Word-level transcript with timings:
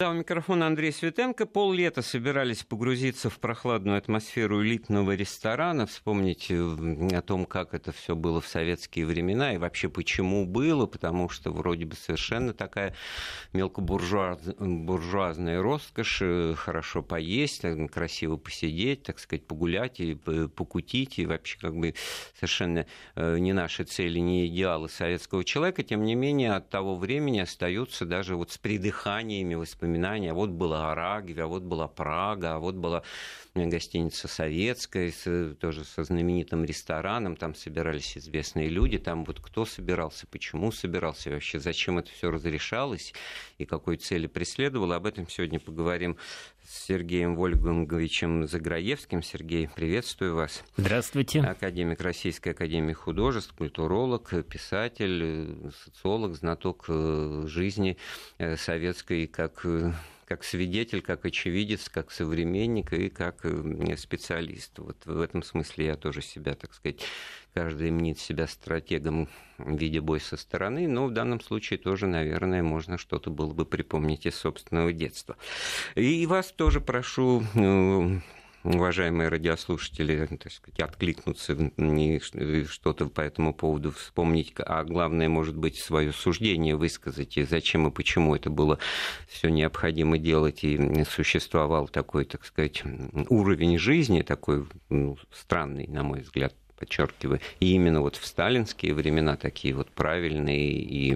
Да, 0.00 0.10
у 0.10 0.12
микрофона 0.12 0.68
Андрей 0.68 0.92
Светенко. 0.92 1.44
Пол 1.44 1.72
лета 1.72 2.02
собирались 2.02 2.62
погрузиться 2.62 3.30
в 3.30 3.40
прохладную 3.40 3.98
атмосферу 3.98 4.62
элитного 4.62 5.16
ресторана, 5.16 5.86
вспомнить 5.86 6.52
о 6.52 7.20
том, 7.20 7.46
как 7.46 7.74
это 7.74 7.90
все 7.90 8.14
было 8.14 8.40
в 8.40 8.46
советские 8.46 9.06
времена 9.06 9.54
и 9.54 9.56
вообще 9.56 9.88
почему 9.88 10.46
было, 10.46 10.86
потому 10.86 11.28
что 11.28 11.50
вроде 11.50 11.84
бы 11.84 11.96
совершенно 11.96 12.54
такая 12.54 12.94
мелкобуржуазная 13.52 15.60
роскошь, 15.60 16.18
э, 16.22 16.54
хорошо 16.56 17.02
поесть, 17.02 17.64
э, 17.64 17.88
красиво 17.88 18.36
посидеть, 18.36 19.02
так 19.02 19.18
сказать, 19.18 19.48
погулять 19.48 19.98
и 19.98 20.14
покутить, 20.14 21.18
и 21.18 21.26
вообще 21.26 21.58
как 21.58 21.74
бы 21.74 21.94
совершенно 22.36 22.86
э, 23.16 23.38
не 23.40 23.52
наши 23.52 23.82
цели, 23.82 24.20
не 24.20 24.46
идеалы 24.46 24.88
советского 24.88 25.42
человека, 25.42 25.82
тем 25.82 26.04
не 26.04 26.14
менее 26.14 26.52
от 26.52 26.70
того 26.70 26.94
времени 26.94 27.40
остаются 27.40 28.04
даже 28.04 28.36
вот 28.36 28.52
с 28.52 28.58
придыханиями 28.58 29.56
воспоминания 29.56 29.87
воспоминания. 29.88 30.32
Вот 30.32 30.50
была 30.50 30.92
Арагвия, 30.92 31.46
вот 31.46 31.62
была 31.62 31.88
Прага, 31.88 32.56
а 32.56 32.58
вот 32.58 32.74
была 32.74 33.02
гостиница 33.54 34.28
советская, 34.28 35.10
с, 35.10 35.54
тоже 35.60 35.84
со 35.84 36.04
знаменитым 36.04 36.64
рестораном, 36.64 37.36
там 37.36 37.54
собирались 37.54 38.16
известные 38.16 38.68
люди, 38.68 38.98
там 38.98 39.24
вот 39.24 39.40
кто 39.40 39.64
собирался, 39.64 40.26
почему 40.26 40.72
собирался, 40.72 41.30
вообще 41.30 41.58
зачем 41.58 41.98
это 41.98 42.10
все 42.10 42.30
разрешалось 42.30 43.14
и 43.58 43.64
какой 43.64 43.96
цели 43.96 44.26
преследовало. 44.26 44.96
Об 44.96 45.06
этом 45.06 45.28
сегодня 45.28 45.58
поговорим 45.60 46.16
с 46.64 46.86
Сергеем 46.86 47.34
Вольганговичем 47.34 48.46
Заграевским. 48.46 49.22
Сергей, 49.22 49.68
приветствую 49.68 50.34
вас. 50.34 50.62
Здравствуйте. 50.76 51.40
Академик 51.40 52.00
Российской 52.02 52.50
Академии 52.50 52.92
Художеств, 52.92 53.54
культуролог, 53.54 54.32
писатель, 54.46 55.72
социолог, 55.84 56.34
знаток 56.34 56.84
э, 56.88 57.44
жизни 57.46 57.96
э, 58.36 58.56
советской 58.56 59.26
как 59.26 59.64
э, 59.64 59.92
как 60.28 60.44
свидетель, 60.44 61.00
как 61.00 61.24
очевидец, 61.24 61.88
как 61.88 62.10
современник 62.10 62.92
и 62.92 63.08
как 63.08 63.46
специалист. 63.96 64.78
Вот 64.78 65.06
в 65.06 65.20
этом 65.22 65.42
смысле 65.42 65.86
я 65.86 65.96
тоже 65.96 66.20
себя, 66.20 66.54
так 66.54 66.74
сказать, 66.74 67.00
каждый 67.54 67.90
мнит 67.90 68.18
себя 68.18 68.46
стратегом 68.46 69.30
в 69.56 69.78
виде 69.78 70.02
боя 70.02 70.20
со 70.20 70.36
стороны, 70.36 70.86
но 70.86 71.06
в 71.06 71.12
данном 71.12 71.40
случае 71.40 71.78
тоже, 71.78 72.06
наверное, 72.06 72.62
можно 72.62 72.98
что-то 72.98 73.30
было 73.30 73.54
бы 73.54 73.64
припомнить 73.64 74.26
из 74.26 74.34
собственного 74.34 74.92
детства. 74.92 75.38
И 75.94 76.26
вас 76.26 76.52
тоже 76.52 76.82
прошу 76.82 77.42
ну, 77.54 78.20
уважаемые 78.76 79.28
радиослушатели, 79.28 80.26
так 80.26 80.52
сказать, 80.52 80.80
откликнуться 80.80 81.54
и 81.54 82.64
что-то 82.64 83.06
по 83.06 83.20
этому 83.20 83.54
поводу 83.54 83.92
вспомнить, 83.92 84.52
а 84.58 84.84
главное, 84.84 85.28
может 85.28 85.56
быть, 85.56 85.78
свое 85.78 86.12
суждение 86.12 86.76
высказать, 86.76 87.36
и 87.36 87.44
зачем 87.44 87.88
и 87.88 87.90
почему 87.90 88.34
это 88.34 88.50
было 88.50 88.78
все 89.28 89.48
необходимо 89.48 90.18
делать, 90.18 90.64
и 90.64 91.04
существовал 91.04 91.88
такой, 91.88 92.24
так 92.24 92.44
сказать, 92.44 92.82
уровень 93.28 93.78
жизни, 93.78 94.22
такой 94.22 94.66
ну, 94.88 95.16
странный, 95.32 95.86
на 95.86 96.02
мой 96.02 96.20
взгляд, 96.20 96.54
подчеркиваю, 96.78 97.40
и 97.60 97.72
именно 97.72 98.00
вот 98.00 98.16
в 98.16 98.26
сталинские 98.26 98.94
времена 98.94 99.36
такие 99.36 99.74
вот 99.74 99.90
правильные 99.90 100.70
и 100.70 101.12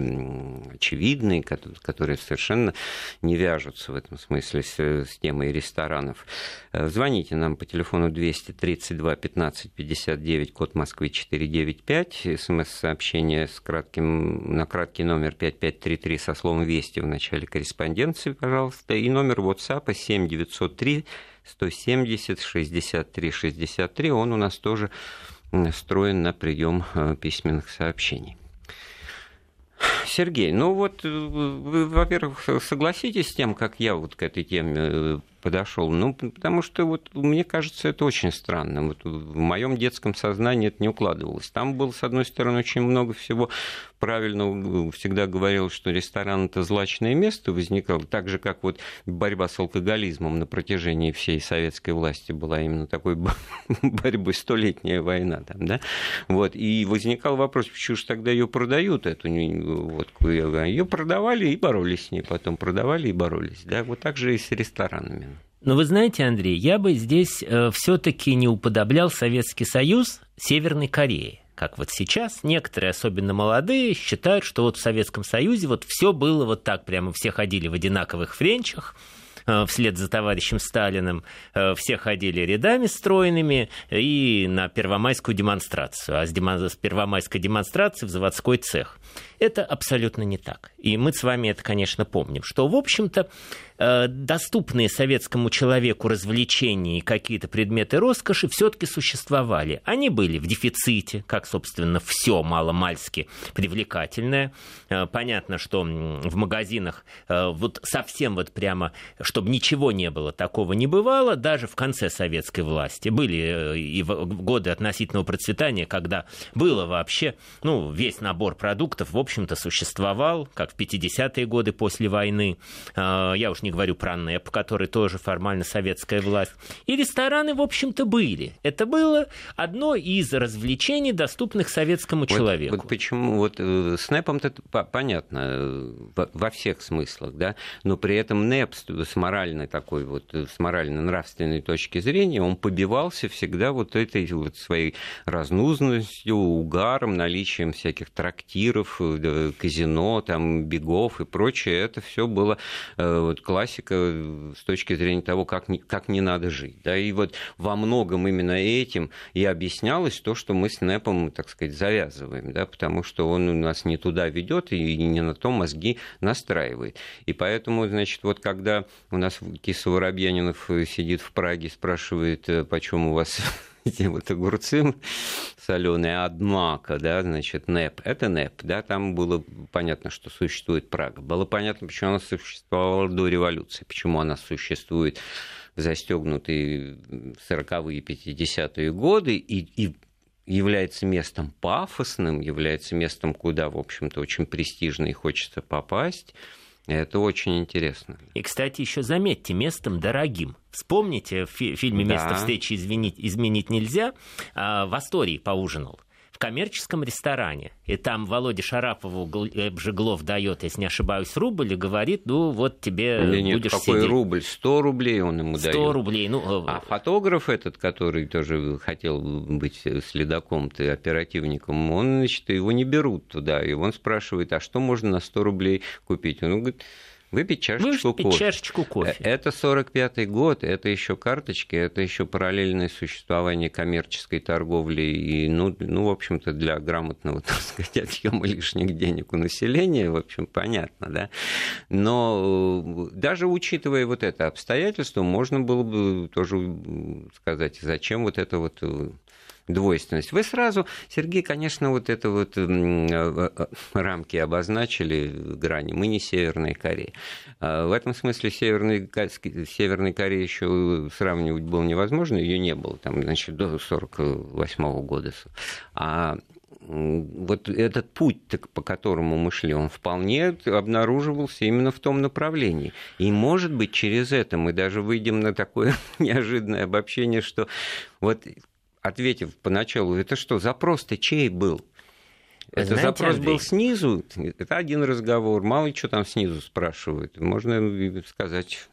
очевидные, 0.73 1.43
которые 1.43 2.17
совершенно 2.17 2.73
не 3.21 3.35
вяжутся 3.35 3.91
в 3.91 3.95
этом 3.95 4.17
смысле 4.17 4.63
с, 4.63 4.79
с 4.79 5.17
темой 5.19 5.51
ресторанов. 5.51 6.25
Э, 6.71 6.87
звоните 6.87 7.35
нам 7.35 7.55
по 7.55 7.65
телефону 7.65 8.09
232 8.09 9.15
15 9.15 9.71
59, 9.71 10.53
код 10.53 10.75
Москвы 10.75 11.09
495, 11.09 12.39
смс-сообщение 12.39 13.47
с 13.47 13.59
кратким, 13.59 14.55
на 14.55 14.65
краткий 14.65 15.03
номер 15.03 15.33
5533 15.33 16.17
со 16.17 16.33
словом 16.33 16.63
«Вести» 16.63 16.99
в 16.99 17.07
начале 17.07 17.47
корреспонденции, 17.47 18.33
пожалуйста, 18.33 18.93
и 18.95 19.09
номер 19.09 19.39
WhatsApp 19.39 19.93
7903 19.93 21.05
170 21.45 22.41
63 22.41 23.31
63, 23.31 24.11
он 24.11 24.33
у 24.33 24.37
нас 24.37 24.57
тоже 24.57 24.89
настроен 25.53 26.21
на 26.23 26.33
прием 26.33 26.83
э, 26.93 27.15
письменных 27.19 27.69
сообщений. 27.69 28.37
Сергей, 30.05 30.51
ну 30.51 30.73
вот 30.73 31.03
вы, 31.03 31.87
во-первых, 31.87 32.47
согласитесь 32.61 33.29
с 33.29 33.33
тем, 33.33 33.53
как 33.53 33.75
я 33.79 33.95
вот 33.95 34.15
к 34.15 34.23
этой 34.23 34.43
теме 34.43 34.73
э, 34.77 35.19
подошел? 35.43 35.91
Ну, 35.91 36.13
потому 36.13 36.61
что 36.61 36.85
вот 36.85 37.09
мне 37.13 37.43
кажется, 37.43 37.89
это 37.89 38.05
очень 38.05 38.31
странно. 38.31 38.87
Вот 38.87 39.03
в 39.03 39.35
моем 39.35 39.77
детском 39.77 40.15
сознании 40.15 40.69
это 40.69 40.77
не 40.79 40.87
укладывалось. 40.87 41.51
Там 41.51 41.75
было, 41.75 41.91
с 41.91 42.01
одной 42.01 42.25
стороны, 42.25 42.59
очень 42.59 42.81
много 42.81 43.13
всего 43.13 43.49
правильно 44.03 44.91
всегда 44.91 45.27
говорил, 45.27 45.69
что 45.69 45.89
ресторан 45.89 46.47
это 46.47 46.63
злачное 46.63 47.15
место 47.15 47.53
возникало, 47.53 48.03
так 48.03 48.27
же, 48.27 48.37
как 48.37 48.61
вот 48.61 48.77
борьба 49.05 49.47
с 49.47 49.57
алкоголизмом 49.57 50.39
на 50.39 50.45
протяжении 50.45 51.13
всей 51.13 51.39
советской 51.39 51.91
власти 51.91 52.33
была 52.33 52.61
именно 52.61 52.85
такой 52.85 53.15
борьбой, 53.81 54.33
столетняя 54.33 55.01
война 55.01 55.41
там, 55.47 55.65
да, 55.65 55.79
вот, 56.27 56.53
и 56.53 56.83
возникал 56.83 57.37
вопрос, 57.37 57.67
почему 57.67 57.95
же 57.95 58.05
тогда 58.05 58.29
ее 58.29 58.45
продают, 58.45 59.05
эту 59.05 59.29
водку, 59.29 60.27
ее 60.27 60.85
продавали 60.85 61.47
и 61.47 61.55
боролись 61.55 62.07
с 62.07 62.11
ней, 62.11 62.23
потом 62.23 62.57
продавали 62.57 63.07
и 63.07 63.13
боролись, 63.13 63.61
да, 63.63 63.85
вот 63.85 64.01
так 64.01 64.17
же 64.17 64.35
и 64.35 64.37
с 64.37 64.51
ресторанами. 64.51 65.32
Но 65.63 65.75
вы 65.75 65.85
знаете, 65.85 66.25
Андрей, 66.25 66.57
я 66.57 66.77
бы 66.77 66.93
здесь 66.93 67.41
э, 67.41 67.71
все-таки 67.71 68.35
не 68.35 68.47
уподоблял 68.47 69.09
Советский 69.09 69.65
Союз 69.65 70.19
Северной 70.37 70.87
Корее 70.87 71.39
как 71.55 71.77
вот 71.77 71.89
сейчас, 71.91 72.39
некоторые, 72.43 72.89
особенно 72.89 73.33
молодые, 73.33 73.93
считают, 73.93 74.43
что 74.43 74.63
вот 74.63 74.75
в 74.75 74.81
Советском 74.81 75.23
Союзе 75.23 75.67
вот 75.67 75.85
все 75.87 76.11
было 76.11 76.45
вот 76.45 76.63
так, 76.63 76.83
прямо 76.83 77.13
все 77.13 77.31
ходили 77.31 77.67
в 77.67 77.73
одинаковых 77.73 78.35
френчах, 78.35 78.95
э, 79.45 79.65
вслед 79.67 79.97
за 79.97 80.09
товарищем 80.09 80.59
Сталиным, 80.59 81.23
э, 81.53 81.75
все 81.75 81.97
ходили 81.97 82.41
рядами 82.41 82.87
стройными 82.87 83.69
и 83.91 84.47
на 84.49 84.67
первомайскую 84.67 85.35
демонстрацию, 85.35 86.19
а 86.19 86.25
с 86.25 86.75
первомайской 86.75 87.39
демонстрации 87.39 88.07
в 88.07 88.09
заводской 88.09 88.57
цех. 88.57 88.97
Это 89.43 89.65
абсолютно 89.65 90.21
не 90.21 90.37
так. 90.37 90.71
И 90.77 90.95
мы 90.95 91.11
с 91.11 91.21
вами 91.21 91.49
это, 91.49 91.61
конечно, 91.63 92.05
помним, 92.05 92.43
что, 92.43 92.65
в 92.65 92.75
общем-то, 92.77 93.27
Э, 93.79 94.07
доступные 94.07 94.87
советскому 94.87 95.49
человеку 95.49 96.07
развлечения 96.07 96.99
и 96.99 97.01
какие-то 97.01 97.47
предметы 97.47 97.97
роскоши 97.97 98.47
все-таки 98.47 98.85
существовали. 98.85 99.81
Они 99.83 100.09
были 100.09 100.37
в 100.37 100.45
дефиците, 100.45 101.23
как, 101.27 101.47
собственно, 101.47 101.99
все 101.99 102.43
маломальски 102.43 103.27
привлекательное. 103.53 104.53
Э, 104.89 105.07
понятно, 105.07 105.57
что 105.57 105.81
в 105.81 106.35
магазинах 106.35 107.03
э, 107.27 107.49
вот 107.49 107.79
совсем 107.83 108.35
вот 108.35 108.51
прямо, 108.51 108.93
чтобы 109.19 109.49
ничего 109.49 109.91
не 109.91 110.11
было, 110.11 110.31
такого 110.31 110.73
не 110.73 110.85
бывало, 110.87 111.35
даже 111.35 111.67
в 111.67 111.75
конце 111.75 112.09
советской 112.09 112.61
власти. 112.61 113.09
Были 113.09 113.77
и 113.77 114.03
годы 114.03 114.69
относительного 114.69 115.25
процветания, 115.25 115.85
когда 115.85 116.25
было 116.53 116.85
вообще, 116.85 117.35
ну, 117.63 117.91
весь 117.91 118.21
набор 118.21 118.55
продуктов, 118.55 119.11
в 119.11 119.17
общем-то, 119.33 119.55
существовал, 119.55 120.47
как 120.53 120.71
в 120.71 120.75
50-е 120.77 121.47
годы 121.47 121.71
после 121.71 122.07
войны. 122.07 122.57
Я 122.95 123.49
уж 123.49 123.63
не 123.63 123.71
говорю 123.71 123.95
про 123.95 124.15
НЭП, 124.15 124.49
который 124.51 124.87
тоже 124.87 125.17
формально 125.17 125.63
советская 125.63 126.21
власть. 126.21 126.51
И 126.85 126.95
рестораны, 126.95 127.55
в 127.55 127.61
общем-то, 127.61 128.05
были. 128.05 128.53
Это 128.61 128.85
было 128.85 129.27
одно 129.55 129.95
из 129.95 130.31
развлечений, 130.33 131.13
доступных 131.13 131.69
советскому 131.69 132.21
вот, 132.21 132.29
человеку. 132.29 132.75
Вот 132.75 132.87
почему, 132.87 133.37
вот 133.37 133.55
э, 133.57 133.95
с 133.97 134.09
НЭПом-то 134.11 134.53
понятно, 134.91 135.39
э, 135.41 135.93
во 136.15 136.49
всех 136.51 136.83
смыслах, 136.83 137.33
да, 137.33 137.55
но 137.83 137.97
при 137.97 138.15
этом 138.15 138.47
НЭП 138.47 138.75
с 138.75 139.15
моральной 139.15 139.65
такой 139.65 140.05
вот, 140.05 140.31
э, 140.33 140.45
с 140.45 140.59
морально-нравственной 140.59 141.61
точки 141.61 141.99
зрения, 141.99 142.41
он 142.41 142.55
побивался 142.55 143.29
всегда 143.29 143.71
вот 143.71 143.95
этой 143.95 144.25
вот 144.33 144.57
своей 144.57 144.93
разнузностью, 145.25 146.35
угаром, 146.35 147.15
наличием 147.17 147.73
всяких 147.73 148.11
трактиров, 148.11 149.01
казино, 149.57 150.21
там, 150.21 150.65
бегов 150.65 151.21
и 151.21 151.25
прочее. 151.25 151.79
Это 151.79 152.01
все 152.01 152.27
было 152.27 152.57
вот, 152.97 153.41
классика 153.41 153.95
э, 153.95 154.53
с 154.57 154.63
точки 154.63 154.95
зрения 154.95 155.21
того, 155.21 155.45
как 155.45 155.69
не, 155.69 155.77
как 155.77 156.07
не 156.07 156.21
надо 156.21 156.49
жить. 156.49 156.77
Да, 156.83 156.97
и 156.97 157.11
вот 157.11 157.35
во 157.57 157.75
многом 157.75 158.27
именно 158.27 158.51
этим 158.51 159.09
и 159.33 159.45
объяснялось 159.45 160.19
то, 160.19 160.35
что 160.35 160.53
мы 160.53 160.69
с 160.69 160.81
НЭПом, 160.81 161.31
так 161.31 161.49
сказать, 161.49 161.75
завязываем, 161.75 162.51
да, 162.53 162.65
потому 162.65 163.03
что 163.03 163.29
он 163.29 163.49
у 163.49 163.53
нас 163.53 163.85
не 163.85 163.97
туда 163.97 164.29
ведет 164.29 164.71
и 164.71 164.97
не 164.97 165.21
на 165.21 165.35
то 165.35 165.51
мозги 165.51 165.97
настраивает. 166.21 166.97
И 167.25 167.33
поэтому, 167.33 167.87
значит, 167.87 168.23
вот 168.23 168.39
когда 168.39 168.85
у 169.11 169.17
нас 169.17 169.39
Киса 169.61 169.89
Воробьянинов 169.89 170.69
сидит 170.87 171.21
в 171.21 171.31
Праге, 171.31 171.69
спрашивает, 171.69 172.49
э, 172.49 172.63
почему 172.63 173.11
у 173.11 173.13
вас 173.13 173.41
эти 173.85 174.03
вот 174.03 174.29
огурцы 174.31 174.93
соленые, 175.57 176.23
однако, 176.23 176.99
да, 176.99 177.21
значит, 177.21 177.67
НЭП, 177.67 178.01
это 178.03 178.29
НЭП, 178.29 178.61
да, 178.63 178.81
там 178.81 179.15
было 179.15 179.43
понятно, 179.71 180.09
что 180.09 180.29
существует 180.29 180.89
Прага. 180.89 181.21
Было 181.21 181.45
понятно, 181.45 181.87
почему 181.87 182.11
она 182.11 182.19
существовала 182.19 183.09
до 183.09 183.27
революции, 183.27 183.85
почему 183.85 184.19
она 184.19 184.37
существует 184.37 185.19
застегнутые 185.75 186.97
40-е, 187.49 188.01
50-е 188.01 188.91
годы, 188.91 189.35
и, 189.35 189.85
и 189.85 189.95
является 190.45 191.05
местом 191.05 191.53
пафосным, 191.61 192.41
является 192.41 192.95
местом, 192.95 193.33
куда, 193.33 193.69
в 193.69 193.77
общем-то, 193.77 194.19
очень 194.19 194.45
престижно 194.45 195.05
и 195.05 195.13
хочется 195.13 195.61
попасть 195.61 196.35
Это 196.85 197.19
очень 197.19 197.59
интересно. 197.59 198.19
И, 198.33 198.41
кстати, 198.41 198.81
еще 198.81 199.03
заметьте, 199.03 199.53
местом 199.53 199.99
дорогим. 199.99 200.57
Вспомните 200.69 201.45
в 201.45 201.51
фильме 201.51 202.03
«Место 202.03 202.29
да. 202.29 202.35
встречи 202.35 202.73
изменить, 202.73 203.15
изменить 203.17 203.69
нельзя» 203.69 204.13
а, 204.53 204.85
в 204.85 204.93
Астории 204.93 205.37
поужинал 205.37 205.99
коммерческом 206.43 207.03
ресторане. 207.03 207.71
И 207.85 207.95
там 207.95 208.25
Володя 208.25 208.61
Шарапову 208.61 209.29
Жеглов 209.77 210.23
дает, 210.23 210.63
если 210.63 210.81
не 210.81 210.87
ошибаюсь, 210.87 211.37
рубль 211.37 211.71
и 211.71 211.75
говорит, 211.75 212.23
ну 212.25 212.51
вот 212.51 212.81
тебе 212.81 213.23
Или 213.23 213.41
нет, 213.41 213.57
будешь 213.59 213.71
какой 213.71 213.99
сидеть. 213.99 214.09
рубль? 214.09 214.41
100 214.41 214.81
рублей 214.81 215.21
он 215.21 215.39
ему 215.39 215.57
100 215.57 215.63
дает. 215.63 215.75
100 215.75 215.93
рублей. 215.93 216.27
Ну, 216.27 216.39
э, 216.39 216.65
а 216.67 216.81
фотограф 216.81 217.47
этот, 217.47 217.77
который 217.77 218.25
тоже 218.25 218.77
хотел 218.79 219.21
быть 219.21 219.83
следаком-то, 220.05 220.91
оперативником, 220.91 221.91
он, 221.91 222.17
значит, 222.17 222.49
его 222.49 222.73
не 222.73 222.83
берут 222.83 223.29
туда. 223.29 223.61
И 223.63 223.71
он 223.71 223.93
спрашивает, 223.93 224.51
а 224.51 224.59
что 224.59 224.81
можно 224.81 225.11
на 225.11 225.19
100 225.21 225.43
рублей 225.43 225.81
купить? 226.05 226.43
Он 226.43 226.59
говорит, 226.59 226.83
Выпить 227.33 227.61
чашечку 227.61 228.09
Выпить 228.09 228.25
кофе. 228.25 228.37
чашечку 228.37 228.85
кофе. 228.85 229.15
Это 229.19 229.49
45-й 229.49 230.27
год, 230.27 230.63
это 230.63 230.87
еще 230.87 231.17
карточки, 231.17 231.75
это 231.75 231.99
еще 231.99 232.27
параллельное 232.27 232.89
существование 232.89 233.71
коммерческой 233.71 234.39
торговли. 234.39 235.01
И, 235.01 235.49
ну, 235.49 235.75
ну 235.79 236.05
в 236.05 236.09
общем-то, 236.09 236.53
для 236.53 236.79
грамотного, 236.79 237.41
так 237.45 237.57
сказать, 237.57 237.97
отъема 237.97 238.45
лишних 238.45 238.95
денег 238.95 239.33
у 239.33 239.37
населения, 239.37 240.11
в 240.11 240.15
общем, 240.15 240.45
понятно, 240.45 241.07
да. 241.09 241.29
Но 241.89 243.09
э, 243.11 243.15
даже 243.15 243.47
учитывая 243.47 244.05
вот 244.05 244.21
это 244.21 244.45
обстоятельство, 244.45 245.23
можно 245.23 245.59
было 245.59 245.81
бы 245.81 246.29
тоже 246.29 246.77
сказать, 247.35 247.79
зачем 247.81 248.25
вот 248.25 248.37
это 248.37 248.59
вот 248.59 248.77
э, 248.83 249.09
двойственность. 249.67 250.31
Вы 250.31 250.43
сразу, 250.43 250.85
Сергей, 251.09 251.41
конечно, 251.41 251.91
вот 251.91 252.09
это 252.09 252.29
вот 252.29 252.57
э, 252.57 252.61
э, 252.69 253.65
рамки 253.93 254.37
обозначили, 254.37 255.27
грани. 255.55 255.93
Мы 255.93 256.07
не 256.07 256.19
Северная 256.19 256.73
Корея. 256.73 257.13
А 257.59 257.87
в 257.87 257.91
этом 257.91 258.13
смысле 258.13 258.51
Северной, 258.51 259.09
Северной 259.65 260.13
Кореи 260.13 260.43
еще 260.43 261.09
сравнивать 261.15 261.63
было 261.63 261.83
невозможно, 261.83 262.37
ее 262.37 262.59
не 262.59 262.75
было 262.75 262.97
там, 262.97 263.21
значит, 263.21 263.55
до 263.55 263.65
1948 263.65 265.05
года. 265.05 265.33
А 265.93 266.37
вот 266.87 267.69
этот 267.69 268.11
путь, 268.13 268.37
по 268.73 268.81
которому 268.81 269.37
мы 269.37 269.51
шли, 269.51 269.73
он 269.73 269.89
вполне 269.89 270.57
обнаруживался 270.65 271.65
именно 271.65 271.91
в 271.91 271.99
том 271.99 272.21
направлении. 272.21 272.93
И, 273.17 273.31
может 273.31 273.73
быть, 273.73 273.91
через 273.91 274.31
это 274.31 274.57
мы 274.57 274.73
даже 274.73 275.01
выйдем 275.01 275.39
на 275.39 275.53
такое 275.53 275.95
неожиданное 276.19 276.83
обобщение, 276.83 277.41
что 277.41 277.67
вот 278.19 278.45
ответив 279.03 279.55
поначалу, 279.57 280.15
это 280.15 280.35
что, 280.35 280.57
запрос-то 280.57 281.17
чей 281.17 281.49
был? 281.49 281.81
Это 282.71 282.87
Знаете, 282.87 283.03
запрос 283.03 283.35
Андрей... 283.35 283.45
был 283.45 283.59
снизу, 283.59 284.23
это 284.35 284.77
один 284.77 285.03
разговор, 285.03 285.61
мало 285.61 285.87
ли 285.87 285.93
что 285.93 286.07
там 286.07 286.25
снизу 286.25 286.59
спрашивают. 286.61 287.39
Можно 287.39 288.23
сказать 288.25 288.89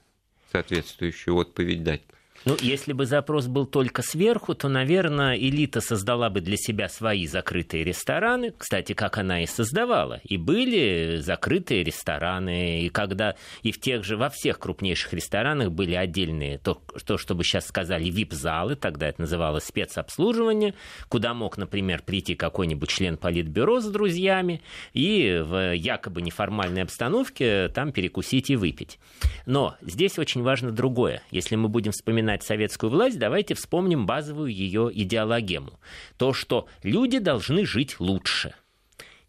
соответствующую 0.53 1.35
отповедь 1.37 1.83
дать. 1.83 2.03
Ну, 2.47 2.57
если 2.63 2.95
бы 2.95 3.05
запрос 3.05 3.49
был 3.49 3.67
только 3.67 4.01
сверху, 4.03 4.55
то, 4.55 4.69
наверное, 4.69 5.37
элита 5.37 5.83
создала 5.83 6.31
бы 6.31 6.41
для 6.41 6.57
себя 6.57 6.89
свои 6.89 7.27
закрытые 7.27 7.85
рестораны. 7.85 8.55
Кстати, 8.57 8.95
как 8.95 9.19
она 9.19 9.43
и 9.43 9.47
создавала. 9.47 10.21
И 10.25 10.39
были 10.39 11.17
закрытые 11.19 11.85
рестораны. 11.85 12.81
И 12.81 12.89
когда 12.89 13.35
и 13.63 13.73
в 13.73 13.81
тех 13.81 14.05
же, 14.05 14.17
во 14.17 14.31
всех 14.31 14.59
крупнейших 14.59 15.13
ресторанах 15.13 15.71
были 15.71 15.95
отдельные, 15.95 16.57
то, 16.57 16.81
то 17.05 17.19
что 17.19 17.35
бы 17.35 17.45
сейчас 17.45 17.67
сказали, 17.67 18.09
вип-залы, 18.09 18.75
тогда 18.75 19.09
это 19.09 19.21
называлось 19.21 19.65
спецобслуживание, 19.65 20.75
куда 21.11 21.35
мог, 21.35 21.59
например, 21.59 22.03
прийти 22.03 22.37
какой-нибудь 22.37 22.89
член 22.89 23.19
политбюро 23.19 23.81
с 23.81 23.87
друзьями 23.87 24.63
и 24.95 25.43
в 25.45 25.75
якобы 25.75 26.23
неформальной 26.23 26.85
обстановке 26.85 27.69
там 27.69 27.93
перекусить 27.93 28.49
и 28.49 28.57
выпить. 28.57 28.99
Но 29.45 29.77
здесь 29.83 30.19
очень 30.19 30.43
важно 30.43 30.71
другое. 30.71 31.23
Если 31.31 31.57
мы 31.57 31.69
будем 31.69 31.93
вспоминать 31.93 32.30
вспоминать 32.31 32.43
советскую 32.43 32.91
власть, 32.91 33.19
давайте 33.19 33.55
вспомним 33.55 34.07
базовую 34.07 34.53
ее 34.53 34.91
идеологему. 34.93 35.81
То, 36.17 36.33
что 36.33 36.69
люди 36.83 37.19
должны 37.19 37.65
жить 37.67 37.97
лучше. 37.99 38.55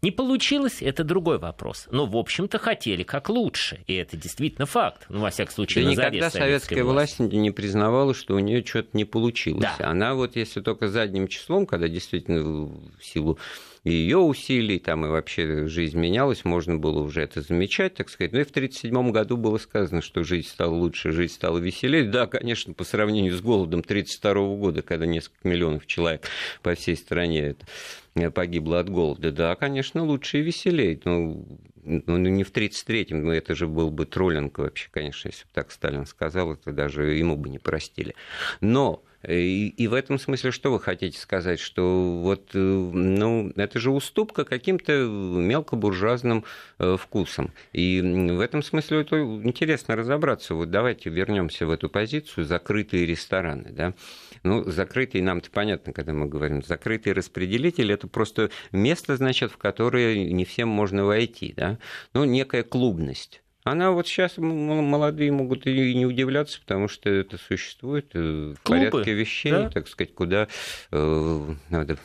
Не 0.02 0.10
получилось, 0.10 0.78
это 0.80 1.04
другой 1.04 1.38
вопрос. 1.38 1.86
Но, 1.92 2.06
в 2.06 2.16
общем-то, 2.16 2.58
хотели 2.58 3.04
как 3.04 3.28
лучше. 3.28 3.84
И 3.86 3.94
это 3.94 4.16
действительно 4.16 4.66
факт. 4.66 5.06
Ну, 5.08 5.20
во 5.20 5.30
всяком 5.30 5.54
случае, 5.54 5.84
да 5.84 5.90
на 5.90 5.92
никогда 5.92 6.30
советская 6.30 6.82
власть 6.82 7.20
не 7.20 7.50
признавала, 7.52 8.12
что 8.12 8.34
у 8.34 8.40
нее 8.40 8.64
что-то 8.64 8.96
не 8.96 9.04
получилось. 9.04 9.62
Да. 9.78 9.88
Она 9.88 10.14
вот, 10.14 10.34
если 10.34 10.60
только 10.60 10.88
задним 10.88 11.28
числом, 11.28 11.66
когда 11.66 11.86
действительно 11.86 12.42
в 12.42 13.00
силу 13.00 13.38
и 13.84 13.90
ее 13.90 14.18
усилий, 14.18 14.78
там 14.78 15.04
и 15.04 15.08
вообще 15.08 15.66
жизнь 15.66 15.98
менялась, 15.98 16.44
можно 16.44 16.76
было 16.76 17.00
уже 17.00 17.22
это 17.22 17.40
замечать, 17.42 17.94
так 17.94 18.10
сказать. 18.10 18.32
Ну 18.32 18.40
и 18.40 18.44
в 18.44 18.50
1937 18.50 19.10
году 19.10 19.36
было 19.36 19.58
сказано, 19.58 20.02
что 20.02 20.22
жизнь 20.22 20.48
стала 20.48 20.74
лучше, 20.74 21.10
жизнь 21.10 21.34
стала 21.34 21.58
веселее. 21.58 22.04
Да, 22.04 22.26
конечно, 22.26 22.74
по 22.74 22.84
сравнению 22.84 23.34
с 23.34 23.40
голодом 23.40 23.80
1932 23.80 24.56
года, 24.56 24.82
когда 24.82 25.06
несколько 25.06 25.48
миллионов 25.48 25.86
человек 25.86 26.28
по 26.62 26.74
всей 26.74 26.96
стране 26.96 27.40
это 27.40 27.66
э, 28.14 28.30
погибло 28.30 28.78
от 28.78 28.88
голода. 28.88 29.32
Да, 29.32 29.56
конечно, 29.56 30.04
лучше 30.04 30.38
и 30.38 30.42
веселее. 30.42 31.00
Ну, 31.04 31.44
ну, 31.82 32.16
не 32.16 32.44
в 32.44 32.52
33-м, 32.52 33.24
но 33.24 33.32
это 33.34 33.56
же 33.56 33.66
был 33.66 33.90
бы 33.90 34.06
троллинг 34.06 34.58
вообще, 34.58 34.88
конечно, 34.92 35.28
если 35.28 35.42
бы 35.42 35.50
так 35.52 35.72
Сталин 35.72 36.06
сказал, 36.06 36.52
это 36.52 36.72
даже 36.72 37.14
ему 37.14 37.36
бы 37.36 37.48
не 37.48 37.58
простили. 37.58 38.14
Но 38.60 39.02
и, 39.26 39.68
и 39.68 39.86
в 39.86 39.94
этом 39.94 40.18
смысле 40.18 40.50
что 40.50 40.72
вы 40.72 40.80
хотите 40.80 41.18
сказать? 41.18 41.60
Что 41.60 42.20
вот, 42.22 42.50
э, 42.54 42.58
ну, 42.58 43.52
это 43.56 43.78
же 43.78 43.90
уступка 43.90 44.44
каким-то 44.44 44.92
мелкобуржуазным 44.92 46.44
э, 46.78 46.96
вкусам. 46.98 47.52
И 47.72 48.00
в 48.00 48.40
этом 48.40 48.62
смысле 48.62 49.02
это 49.02 49.18
интересно 49.18 49.96
разобраться. 49.96 50.54
Вот 50.54 50.70
давайте 50.70 51.10
вернемся 51.10 51.66
в 51.66 51.70
эту 51.70 51.88
позицию 51.88 52.44
закрытые 52.44 53.06
рестораны, 53.06 53.70
да. 53.70 53.94
Ну, 54.42 54.64
закрытые 54.64 55.22
нам-то 55.22 55.50
понятно, 55.50 55.92
когда 55.92 56.12
мы 56.12 56.26
говорим. 56.26 56.62
Закрытый 56.62 57.12
распределитель– 57.12 57.92
это 57.92 58.08
просто 58.08 58.50
место, 58.72 59.16
значит, 59.16 59.52
в 59.52 59.56
которое 59.56 60.24
не 60.32 60.44
всем 60.44 60.68
можно 60.68 61.04
войти, 61.04 61.54
да. 61.56 61.78
Ну, 62.12 62.24
некая 62.24 62.64
клубность. 62.64 63.42
Она 63.64 63.92
вот 63.92 64.08
сейчас 64.08 64.38
молодые 64.38 65.30
могут 65.30 65.66
и 65.68 65.94
не 65.94 66.04
удивляться, 66.04 66.60
потому 66.60 66.88
что 66.88 67.08
это 67.08 67.38
существует 67.38 68.10
э, 68.14 68.54
в 68.58 68.62
Клубы, 68.62 68.90
порядке 68.90 69.12
вещей, 69.12 69.52
да? 69.52 69.70
так 69.70 69.86
сказать, 69.86 70.12
куда 70.14 70.48
э, 70.90 71.54
надо 71.68 71.96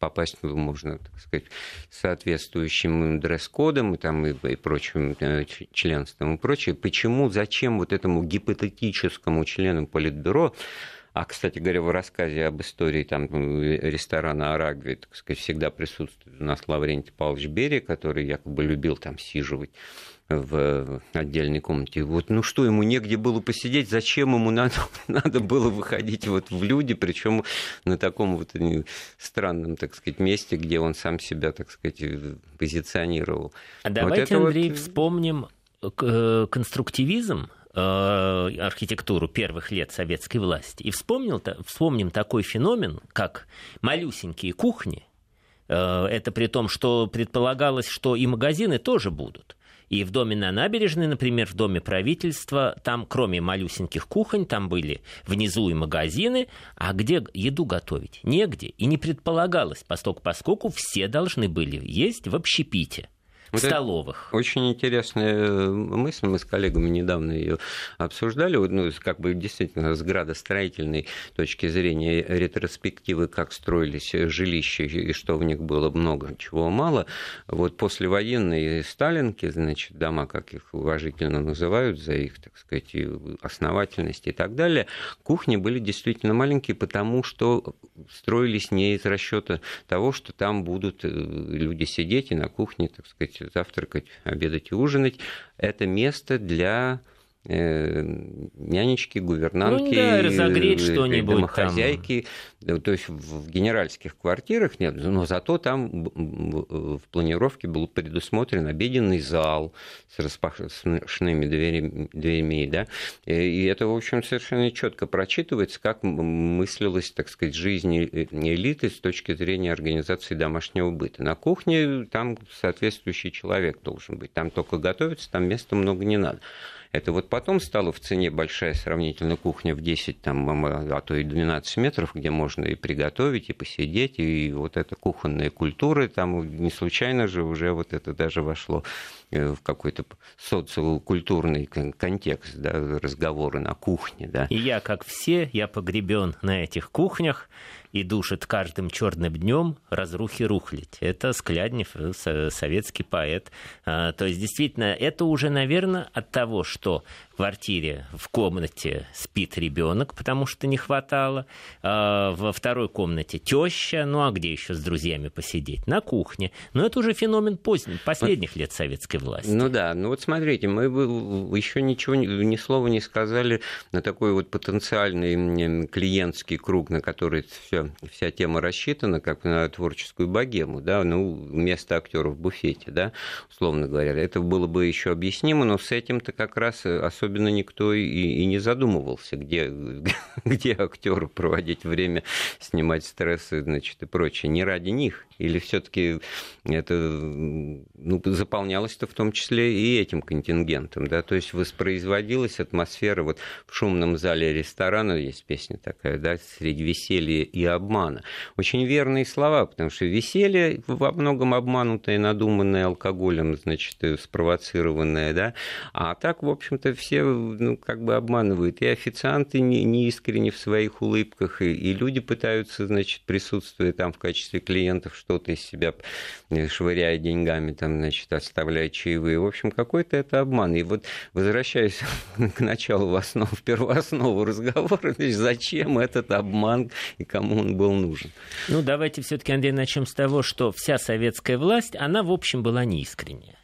попасть 0.00 0.42
можно, 0.42 0.98
так 0.98 1.20
сказать, 1.20 1.44
соответствующим 1.88 3.20
дресс-кодом 3.20 3.94
и, 3.94 3.96
там, 3.96 4.26
и, 4.26 4.32
и 4.48 4.56
прочим 4.56 5.16
э, 5.20 5.44
членством 5.72 6.34
и 6.34 6.38
прочее. 6.38 6.74
Почему, 6.74 7.30
зачем 7.30 7.78
вот 7.78 7.92
этому 7.92 8.24
гипотетическому 8.24 9.44
члену 9.44 9.86
Политбюро 9.86 10.52
а, 11.14 11.24
кстати 11.24 11.60
говоря, 11.60 11.80
в 11.80 11.90
рассказе 11.90 12.44
об 12.44 12.60
истории 12.60 13.04
там, 13.04 13.28
ресторана 13.62 14.54
Арагви, 14.54 14.96
так 14.96 15.14
сказать, 15.14 15.38
всегда 15.38 15.70
присутствует 15.70 16.40
у 16.40 16.44
нас 16.44 16.60
Лаврентий 16.66 17.12
Павлович 17.16 17.46
Берия, 17.46 17.80
который 17.80 18.26
якобы 18.26 18.64
любил 18.64 18.96
там 18.96 19.16
сиживать 19.16 19.70
в 20.28 21.00
отдельной 21.12 21.60
комнате. 21.60 22.02
Вот, 22.02 22.30
ну 22.30 22.42
что, 22.42 22.64
ему 22.64 22.82
негде 22.82 23.16
было 23.16 23.40
посидеть, 23.40 23.90
зачем 23.90 24.34
ему 24.34 24.50
надо, 24.50 24.74
надо 25.06 25.38
было 25.38 25.68
выходить 25.68 26.26
вот 26.26 26.50
в 26.50 26.64
люди, 26.64 26.94
причем 26.94 27.44
на 27.84 27.96
таком 27.96 28.36
вот 28.36 28.50
странном, 29.16 29.76
так 29.76 29.94
сказать, 29.94 30.18
месте, 30.18 30.56
где 30.56 30.80
он 30.80 30.94
сам 30.94 31.20
себя, 31.20 31.52
так 31.52 31.70
сказать, 31.70 32.02
позиционировал. 32.58 33.52
А 33.84 33.90
давайте, 33.90 34.36
вот 34.36 34.46
Андрей, 34.46 34.70
вот... 34.70 34.78
вспомним 34.78 35.46
э, 35.80 36.46
конструктивизм 36.50 37.48
э, 37.50 37.63
архитектуру 37.74 39.28
первых 39.28 39.72
лет 39.72 39.90
советской 39.90 40.38
власти 40.38 40.82
и 40.82 40.90
вспомнил, 40.90 41.42
вспомним 41.66 42.10
такой 42.10 42.42
феномен, 42.42 43.00
как 43.12 43.46
малюсенькие 43.80 44.52
кухни. 44.52 45.06
Э, 45.68 46.06
это 46.06 46.32
при 46.32 46.46
том, 46.46 46.68
что 46.68 47.06
предполагалось, 47.06 47.88
что 47.88 48.16
и 48.16 48.26
магазины 48.26 48.78
тоже 48.78 49.10
будут. 49.10 49.56
И 49.90 50.02
в 50.02 50.10
доме 50.10 50.34
на 50.34 50.50
набережной, 50.50 51.06
например, 51.06 51.46
в 51.46 51.54
доме 51.54 51.80
правительства, 51.80 52.76
там 52.82 53.06
кроме 53.06 53.40
малюсеньких 53.40 54.08
кухонь, 54.08 54.46
там 54.46 54.68
были 54.68 55.02
внизу 55.26 55.68
и 55.68 55.74
магазины, 55.74 56.48
а 56.74 56.92
где 56.94 57.22
еду 57.34 57.64
готовить? 57.64 58.20
Негде. 58.22 58.68
И 58.68 58.86
не 58.86 58.96
предполагалось, 58.96 59.84
поскольку, 59.86 60.22
поскольку 60.22 60.72
все 60.74 61.06
должны 61.06 61.48
были 61.48 61.80
есть 61.84 62.26
в 62.26 62.34
общепите 62.34 63.08
в 63.54 63.58
столовых. 63.58 64.28
Очень 64.32 64.70
интересная 64.70 65.34
э, 65.34 65.70
мысль, 65.70 66.26
мы 66.26 66.38
с 66.38 66.44
коллегами 66.44 66.88
недавно 66.88 67.32
ее 67.32 67.58
обсуждали, 67.98 68.56
ну, 68.56 68.90
как 69.00 69.20
бы 69.20 69.34
действительно 69.34 69.94
с 69.94 70.02
градостроительной 70.02 71.06
точки 71.34 71.68
зрения 71.68 72.24
ретроспективы, 72.26 73.28
как 73.28 73.52
строились 73.52 74.12
жилища 74.12 74.84
и 74.84 75.12
что 75.12 75.36
в 75.36 75.44
них 75.44 75.62
было 75.62 75.90
много, 75.90 76.34
чего 76.36 76.70
мало. 76.70 77.06
Вот 77.46 77.76
послевоенные 77.76 78.82
сталинки, 78.82 79.48
значит, 79.50 79.96
дома, 79.96 80.26
как 80.26 80.54
их 80.54 80.68
уважительно 80.72 81.40
называют, 81.40 82.00
за 82.00 82.14
их, 82.14 82.40
так 82.40 82.56
сказать, 82.56 82.94
основательность 83.40 84.26
и 84.26 84.32
так 84.32 84.54
далее, 84.54 84.86
кухни 85.22 85.56
были 85.56 85.78
действительно 85.78 86.34
маленькие, 86.34 86.74
потому 86.74 87.22
что 87.22 87.74
строились 88.10 88.70
не 88.70 88.94
из 88.94 89.04
расчета 89.04 89.60
того, 89.86 90.12
что 90.12 90.32
там 90.32 90.64
будут 90.64 91.04
э, 91.04 91.08
люди 91.08 91.84
сидеть 91.84 92.30
и 92.30 92.34
на 92.34 92.48
кухне, 92.48 92.88
так 92.88 93.06
сказать, 93.06 93.40
завтракать, 93.52 94.06
обедать 94.24 94.70
и 94.70 94.74
ужинать. 94.74 95.18
Это 95.56 95.86
место 95.86 96.38
для 96.38 97.00
нянечки, 97.46 99.18
гувернантки, 99.18 99.94
ну, 99.94 99.94
да, 99.94 100.22
разогреть 100.22 100.80
э, 100.80 100.92
что-нибудь 100.92 101.36
домохозяйки. 101.36 102.26
Там. 102.66 102.80
То 102.80 102.92
есть 102.92 103.08
в 103.08 103.50
генеральских 103.50 104.16
квартирах 104.16 104.80
нет, 104.80 104.94
но 104.96 105.26
зато 105.26 105.58
там 105.58 106.04
в 106.14 107.02
планировке 107.10 107.68
был 107.68 107.86
предусмотрен 107.86 108.66
обеденный 108.66 109.20
зал 109.20 109.74
с 110.08 110.18
распашными 110.18 111.44
дверями, 111.44 112.08
дверями 112.12 112.66
да? 112.66 112.86
и 113.26 113.64
это, 113.64 113.86
в 113.86 113.94
общем, 113.94 114.22
совершенно 114.22 114.70
четко 114.70 115.06
прочитывается, 115.06 115.78
как 115.80 116.02
мыслилась, 116.02 117.10
так 117.10 117.28
сказать, 117.28 117.54
жизнь 117.54 117.94
элиты 117.98 118.88
с 118.88 118.98
точки 119.00 119.34
зрения 119.34 119.72
организации 119.72 120.34
домашнего 120.34 120.90
быта. 120.90 121.22
На 121.22 121.34
кухне 121.34 122.06
там 122.10 122.38
соответствующий 122.50 123.30
человек 123.30 123.82
должен 123.82 124.16
быть, 124.16 124.32
там 124.32 124.50
только 124.50 124.78
готовится, 124.78 125.30
там 125.30 125.44
места 125.44 125.76
много 125.76 126.04
не 126.04 126.16
надо. 126.16 126.40
Это 126.94 127.10
вот 127.10 127.28
потом 127.28 127.58
стала 127.58 127.90
в 127.90 127.98
цене 127.98 128.30
большая 128.30 128.72
сравнительно 128.72 129.36
кухня 129.36 129.74
в 129.74 129.80
10, 129.80 130.20
там, 130.20 130.64
а 130.64 131.00
то 131.00 131.16
и 131.16 131.24
12 131.24 131.76
метров, 131.78 132.14
где 132.14 132.30
можно 132.30 132.64
и 132.64 132.76
приготовить, 132.76 133.50
и 133.50 133.52
посидеть, 133.52 134.20
и 134.20 134.52
вот 134.52 134.76
эта 134.76 134.94
кухонная 134.94 135.50
культура, 135.50 136.06
там 136.06 136.56
не 136.56 136.70
случайно 136.70 137.26
же 137.26 137.42
уже 137.42 137.72
вот 137.72 137.92
это 137.92 138.14
даже 138.14 138.42
вошло 138.42 138.84
э, 139.32 139.54
в 139.54 139.60
какой-то 139.60 140.04
социокультурный 140.38 141.66
контекст, 141.66 142.54
да, 142.58 142.70
разговоры 143.02 143.58
на 143.58 143.74
кухне, 143.74 144.28
да. 144.28 144.46
И 144.48 144.56
я, 144.56 144.78
как 144.78 145.04
все, 145.04 145.50
я 145.52 145.66
погребен 145.66 146.36
на 146.42 146.62
этих 146.62 146.92
кухнях, 146.92 147.48
и 147.94 148.02
душит 148.02 148.44
каждым 148.44 148.90
черным 148.90 149.32
днем 149.34 149.76
разрухи 149.88 150.42
рухлить. 150.42 150.98
Это 150.98 151.32
Скляднев, 151.32 151.90
э, 151.94 152.50
советский 152.50 153.04
поэт. 153.04 153.52
А, 153.86 154.12
то 154.12 154.26
есть, 154.26 154.40
действительно, 154.40 154.92
это 154.92 155.24
уже, 155.24 155.48
наверное, 155.48 156.08
от 156.12 156.32
того, 156.32 156.64
что 156.64 157.04
квартире, 157.34 158.06
в 158.16 158.28
комнате 158.28 159.06
спит 159.12 159.58
ребенок, 159.58 160.14
потому 160.14 160.46
что 160.46 160.66
не 160.66 160.76
хватало. 160.76 161.46
А, 161.82 162.32
во 162.32 162.52
второй 162.52 162.88
комнате 162.88 163.38
теща. 163.38 164.04
Ну 164.06 164.26
а 164.26 164.30
где 164.30 164.52
еще 164.52 164.74
с 164.74 164.80
друзьями 164.80 165.28
посидеть? 165.28 165.86
На 165.86 166.00
кухне. 166.00 166.52
Но 166.72 166.86
это 166.86 167.00
уже 167.00 167.12
феномен 167.12 167.56
поздних, 167.56 168.02
последних 168.02 168.56
лет 168.56 168.72
советской 168.72 169.16
власти. 169.16 169.50
Ну 169.50 169.68
да, 169.68 169.94
ну 169.94 170.08
вот 170.08 170.20
смотрите, 170.20 170.68
мы 170.68 170.84
еще 171.56 171.82
ничего, 171.82 172.14
ни 172.14 172.56
слова 172.56 172.86
не 172.86 173.00
сказали 173.00 173.60
на 173.92 174.00
такой 174.00 174.32
вот 174.32 174.50
потенциальный 174.50 175.86
клиентский 175.88 176.56
круг, 176.56 176.90
на 176.90 177.00
который 177.00 177.44
вся, 177.66 177.90
вся 178.10 178.30
тема 178.30 178.60
рассчитана, 178.60 179.20
как 179.20 179.44
на 179.44 179.68
творческую 179.68 180.28
богему, 180.28 180.80
да, 180.80 181.02
ну, 181.04 181.34
место 181.34 181.96
актера 181.96 182.28
в 182.28 182.38
буфете, 182.38 182.90
да, 182.90 183.12
условно 183.50 183.88
говоря. 183.88 184.14
Это 184.14 184.40
было 184.40 184.66
бы 184.66 184.86
еще 184.86 185.10
объяснимо, 185.10 185.64
но 185.64 185.78
с 185.78 185.90
этим-то 185.90 186.32
как 186.32 186.56
раз 186.56 186.86
особенно 186.86 187.23
особенно 187.24 187.48
никто 187.48 187.94
и, 187.94 188.04
и 188.04 188.44
не 188.44 188.58
задумывался, 188.58 189.36
где, 189.36 189.72
где 190.44 190.76
актеру 190.78 191.28
проводить 191.28 191.84
время, 191.84 192.22
снимать 192.60 193.04
стрессы, 193.04 193.62
значит, 193.62 194.02
и 194.02 194.06
прочее. 194.06 194.50
Не 194.50 194.64
ради 194.64 194.90
них. 194.90 195.26
Или 195.38 195.58
все-таки 195.58 196.20
это 196.64 196.94
ну, 196.94 198.22
заполнялось-то 198.24 199.06
в 199.06 199.14
том 199.14 199.32
числе 199.32 199.72
и 199.72 200.00
этим 200.00 200.22
контингентом, 200.22 201.06
да, 201.06 201.22
то 201.22 201.34
есть 201.34 201.52
воспроизводилась 201.52 202.60
атмосфера 202.60 203.22
вот 203.22 203.38
в 203.66 203.74
шумном 203.74 204.16
зале 204.16 204.52
ресторана, 204.52 205.12
есть 205.12 205.44
песня 205.44 205.76
такая, 205.76 206.18
да, 206.18 206.36
среди 206.38 206.84
веселья 206.84 207.42
и 207.42 207.64
обмана. 207.64 208.22
Очень 208.56 208.84
верные 208.84 209.26
слова, 209.26 209.66
потому 209.66 209.90
что 209.90 210.04
веселье 210.04 210.82
во 210.86 211.10
многом 211.10 211.52
обманутое, 211.54 212.18
надуманное 212.18 212.86
алкоголем, 212.86 213.56
значит, 213.56 214.20
спровоцированное, 214.20 215.32
да, 215.32 215.54
а 215.92 216.14
так, 216.14 216.42
в 216.42 216.48
общем-то, 216.48 216.94
все, 216.94 217.13
ну, 217.22 217.76
как 217.76 218.02
бы 218.02 218.14
обманывают, 218.14 218.80
и 218.80 218.86
официанты 218.86 219.60
не, 219.60 219.84
не 219.84 220.06
искренне 220.08 220.50
в 220.50 220.56
своих 220.56 221.02
улыбках, 221.02 221.62
и, 221.62 221.72
и 221.72 221.92
люди 221.94 222.20
пытаются, 222.20 222.86
значит, 222.86 223.22
присутствуя 223.22 223.92
там 223.92 224.12
в 224.12 224.18
качестве 224.18 224.60
клиентов, 224.60 225.16
что-то 225.16 225.52
из 225.52 225.60
себя 225.60 225.94
э, 226.50 226.68
швыряя 226.68 227.18
деньгами, 227.18 227.72
там, 227.72 227.98
значит, 227.98 228.32
оставляя 228.32 228.88
чаевые. 228.88 229.38
В 229.38 229.46
общем, 229.46 229.70
какой-то 229.70 230.16
это 230.16 230.40
обман. 230.40 230.74
И 230.74 230.82
вот 230.82 231.04
возвращаясь 231.32 232.00
к 232.56 232.60
началу 232.60 233.08
в 233.08 233.14
основу, 233.16 233.54
в 233.54 233.62
первооснову 233.62 234.44
разговора, 234.44 235.12
значит, 235.16 235.36
зачем 235.36 235.98
этот 235.98 236.30
обман 236.30 236.90
и 237.18 237.24
кому 237.24 237.60
он 237.60 237.76
был 237.76 237.92
нужен? 237.92 238.30
Ну, 238.68 238.82
давайте 238.82 239.22
все-таки, 239.22 239.52
Андрей, 239.52 239.72
начнем 239.72 240.06
с 240.06 240.14
того, 240.14 240.42
что 240.42 240.72
вся 240.72 240.98
советская 240.98 241.58
власть, 241.58 241.96
она, 241.96 242.22
в 242.22 242.30
общем, 242.30 242.62
была 242.62 242.84
неискренняя 242.84 243.56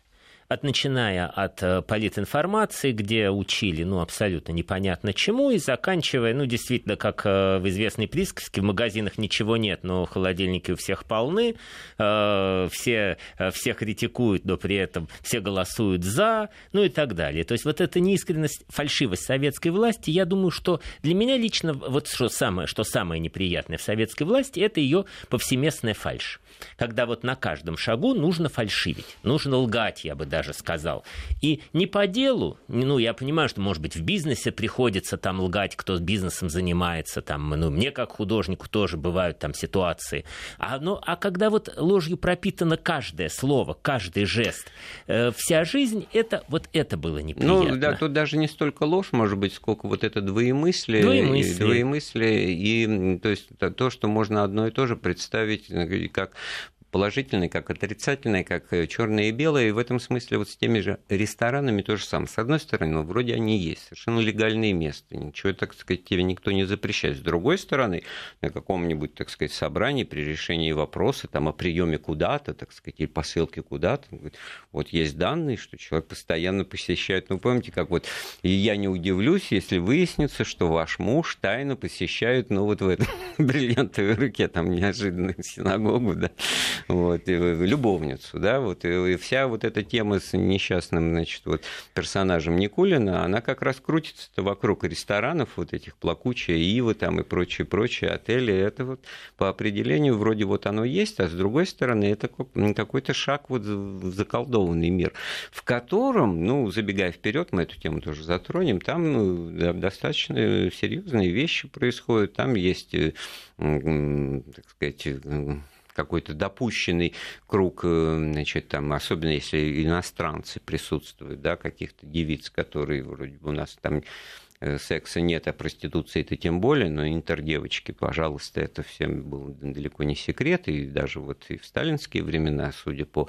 от, 0.50 0.64
начиная 0.64 1.28
от 1.28 1.62
э, 1.62 1.80
политинформации, 1.80 2.90
где 2.90 3.30
учили, 3.30 3.84
ну, 3.84 4.00
абсолютно 4.00 4.50
непонятно 4.50 5.12
чему, 5.12 5.52
и 5.52 5.58
заканчивая, 5.58 6.34
ну, 6.34 6.44
действительно, 6.44 6.96
как 6.96 7.24
э, 7.24 7.58
в 7.58 7.68
известной 7.68 8.08
присказке, 8.08 8.60
в 8.60 8.64
магазинах 8.64 9.16
ничего 9.16 9.56
нет, 9.56 9.84
но 9.84 10.06
холодильники 10.06 10.72
у 10.72 10.76
всех 10.76 11.04
полны, 11.04 11.54
э, 11.98 12.68
все, 12.72 13.16
все 13.52 13.74
критикуют, 13.74 14.44
но 14.44 14.56
при 14.56 14.74
этом 14.74 15.08
все 15.22 15.38
голосуют 15.38 16.02
за, 16.02 16.48
ну 16.72 16.82
и 16.82 16.88
так 16.88 17.14
далее. 17.14 17.44
То 17.44 17.52
есть 17.52 17.64
вот 17.64 17.80
эта 17.80 18.00
неискренность, 18.00 18.64
фальшивость 18.68 19.26
советской 19.26 19.68
власти, 19.68 20.10
я 20.10 20.24
думаю, 20.24 20.50
что 20.50 20.80
для 21.02 21.14
меня 21.14 21.36
лично 21.36 21.74
вот 21.74 22.08
что 22.08 22.28
самое, 22.28 22.66
что 22.66 22.82
самое 22.82 23.20
неприятное 23.20 23.78
в 23.78 23.82
советской 23.82 24.24
власти, 24.24 24.58
это 24.58 24.80
ее 24.80 25.04
повсеместная 25.28 25.94
фальшь. 25.94 26.40
Когда 26.76 27.06
вот 27.06 27.22
на 27.22 27.36
каждом 27.36 27.76
шагу 27.76 28.14
нужно 28.14 28.48
фальшивить, 28.48 29.16
нужно 29.22 29.56
лгать, 29.56 30.04
я 30.04 30.14
бы 30.14 30.26
даже 30.26 30.52
сказал. 30.52 31.04
И 31.40 31.62
не 31.72 31.86
по 31.86 32.06
делу, 32.06 32.58
ну, 32.68 32.98
я 32.98 33.14
понимаю, 33.14 33.48
что, 33.48 33.60
может 33.60 33.82
быть, 33.82 33.96
в 33.96 34.02
бизнесе 34.02 34.52
приходится 34.52 35.16
там 35.16 35.40
лгать, 35.40 35.76
кто 35.76 35.98
бизнесом 35.98 36.48
занимается, 36.48 37.22
там, 37.22 37.50
ну, 37.50 37.70
мне 37.70 37.90
как 37.90 38.12
художнику 38.12 38.68
тоже 38.68 38.96
бывают 38.96 39.38
там 39.38 39.54
ситуации. 39.54 40.24
А, 40.58 40.78
ну, 40.78 41.00
а 41.04 41.16
когда 41.16 41.50
вот 41.50 41.72
ложью 41.76 42.16
пропитано 42.16 42.76
каждое 42.76 43.28
слово, 43.28 43.76
каждый 43.80 44.24
жест, 44.24 44.68
э, 45.06 45.30
вся 45.32 45.64
жизнь, 45.64 46.06
это 46.12 46.44
вот 46.48 46.68
это 46.72 46.96
было 46.96 47.18
неприятно. 47.18 47.74
Ну, 47.74 47.76
да, 47.76 47.94
тут 47.94 48.12
даже 48.12 48.36
не 48.36 48.48
столько 48.48 48.84
ложь, 48.84 49.12
может 49.12 49.38
быть, 49.38 49.54
сколько 49.54 49.86
вот 49.86 50.04
это 50.04 50.20
двоемыслие. 50.20 51.02
Двоемыслие. 51.02 51.54
И, 51.54 51.58
двоемыслие, 51.58 52.52
и 52.52 53.18
то 53.18 53.28
есть 53.28 53.48
то, 53.76 53.90
что 53.90 54.08
можно 54.08 54.44
одно 54.44 54.66
и 54.66 54.70
то 54.70 54.86
же 54.86 54.96
представить 54.96 55.70
э, 55.70 56.08
как 56.08 56.32
положительные, 56.90 57.48
как 57.48 57.70
отрицательные, 57.70 58.44
как 58.44 58.72
э, 58.72 58.86
черные 58.86 59.28
и 59.28 59.32
белые. 59.32 59.68
И 59.68 59.72
в 59.72 59.78
этом 59.78 60.00
смысле 60.00 60.38
вот 60.38 60.48
с 60.48 60.56
теми 60.56 60.80
же 60.80 60.98
ресторанами 61.08 61.82
то 61.82 61.96
же 61.96 62.04
самое. 62.04 62.28
С 62.28 62.38
одной 62.38 62.60
стороны, 62.60 62.92
ну, 62.92 63.02
вроде 63.02 63.34
они 63.34 63.58
есть, 63.58 63.84
совершенно 63.84 64.20
легальные 64.20 64.72
места, 64.72 65.16
ничего, 65.16 65.52
так 65.52 65.74
сказать, 65.74 66.04
тебе 66.04 66.22
никто 66.22 66.50
не 66.50 66.64
запрещает. 66.64 67.18
С 67.18 67.20
другой 67.20 67.58
стороны, 67.58 68.02
на 68.40 68.50
каком-нибудь, 68.50 69.14
так 69.14 69.30
сказать, 69.30 69.52
собрании 69.52 70.04
при 70.04 70.22
решении 70.22 70.72
вопроса 70.72 71.28
там, 71.28 71.48
о 71.48 71.52
приеме 71.52 71.98
куда-то, 71.98 72.54
так 72.54 72.72
сказать, 72.72 72.98
или 72.98 73.06
посылке 73.06 73.62
куда-то, 73.62 74.08
вот 74.72 74.88
есть 74.88 75.16
данные, 75.16 75.56
что 75.56 75.76
человек 75.76 76.08
постоянно 76.08 76.64
посещает, 76.64 77.30
ну, 77.30 77.38
помните, 77.38 77.72
как 77.72 77.90
вот, 77.90 78.06
и 78.42 78.50
я 78.50 78.76
не 78.76 78.88
удивлюсь, 78.88 79.48
если 79.50 79.78
выяснится, 79.78 80.44
что 80.44 80.68
ваш 80.68 80.98
муж 80.98 81.38
тайно 81.40 81.76
посещает, 81.76 82.50
ну, 82.50 82.64
вот 82.64 82.80
в 82.80 82.88
этой 82.88 83.06
бриллиантовой 83.38 84.14
руке, 84.14 84.48
там, 84.48 84.70
неожиданно 84.70 85.34
синагогу, 85.42 86.14
да, 86.14 86.30
вот, 86.88 87.22
любовницу, 87.26 88.38
да, 88.38 88.60
вот, 88.60 88.84
и 88.84 89.16
вся 89.16 89.46
вот 89.46 89.64
эта 89.64 89.82
тема 89.82 90.20
с 90.20 90.36
несчастным, 90.36 91.10
значит, 91.10 91.42
вот 91.44 91.62
персонажем 91.94 92.56
Никулина, 92.56 93.24
она 93.24 93.40
как 93.40 93.62
раз 93.62 93.76
крутится 93.76 94.30
вокруг 94.36 94.84
ресторанов, 94.84 95.50
вот 95.56 95.72
этих 95.72 95.96
плакучая 95.96 96.56
Ива 96.56 96.94
там 96.94 97.20
и 97.20 97.22
прочие, 97.22 97.64
прочие 97.64 98.10
отели, 98.10 98.54
это 98.54 98.84
вот 98.84 99.04
по 99.36 99.48
определению 99.48 100.16
вроде 100.18 100.44
вот 100.44 100.66
оно 100.66 100.84
есть, 100.84 101.20
а 101.20 101.28
с 101.28 101.32
другой 101.32 101.66
стороны 101.66 102.04
это 102.04 102.28
какой-то 102.74 103.14
шаг 103.14 103.50
вот 103.50 103.62
в 103.62 104.12
заколдованный 104.14 104.90
мир, 104.90 105.12
в 105.50 105.62
котором, 105.62 106.44
ну, 106.44 106.70
забегая 106.70 107.12
вперед, 107.12 107.48
мы 107.52 107.62
эту 107.62 107.78
тему 107.78 108.00
тоже 108.00 108.24
затронем, 108.24 108.80
там 108.80 109.12
ну, 109.12 109.72
достаточно 109.74 110.36
серьезные 110.70 111.30
вещи 111.30 111.68
происходят, 111.68 112.34
там 112.34 112.54
есть, 112.54 112.94
э, 112.94 113.12
так 113.56 114.68
сказать, 114.68 115.06
какой-то 115.92 116.34
допущенный 116.34 117.14
круг, 117.46 117.80
э, 117.84 118.30
значит, 118.32 118.68
там, 118.68 118.92
особенно 118.92 119.30
если 119.30 119.84
иностранцы 119.84 120.60
присутствуют, 120.60 121.40
да, 121.40 121.56
каких-то 121.56 122.06
девиц, 122.06 122.50
которые 122.50 123.02
вроде 123.02 123.36
бы 123.36 123.50
у 123.50 123.52
нас 123.52 123.76
там 123.80 124.02
секса 124.78 125.20
нет, 125.20 125.48
а 125.48 125.52
проституции-то 125.52 126.36
тем 126.36 126.60
более, 126.60 126.90
но 126.90 127.08
интердевочки, 127.08 127.92
пожалуйста, 127.92 128.60
это 128.60 128.82
всем 128.82 129.22
был 129.22 129.56
далеко 129.60 130.04
не 130.04 130.14
секрет, 130.14 130.68
и 130.68 130.86
даже 130.86 131.18
вот 131.20 131.46
и 131.48 131.56
в 131.56 131.64
сталинские 131.64 132.22
времена, 132.22 132.70
судя 132.72 133.06
по 133.06 133.26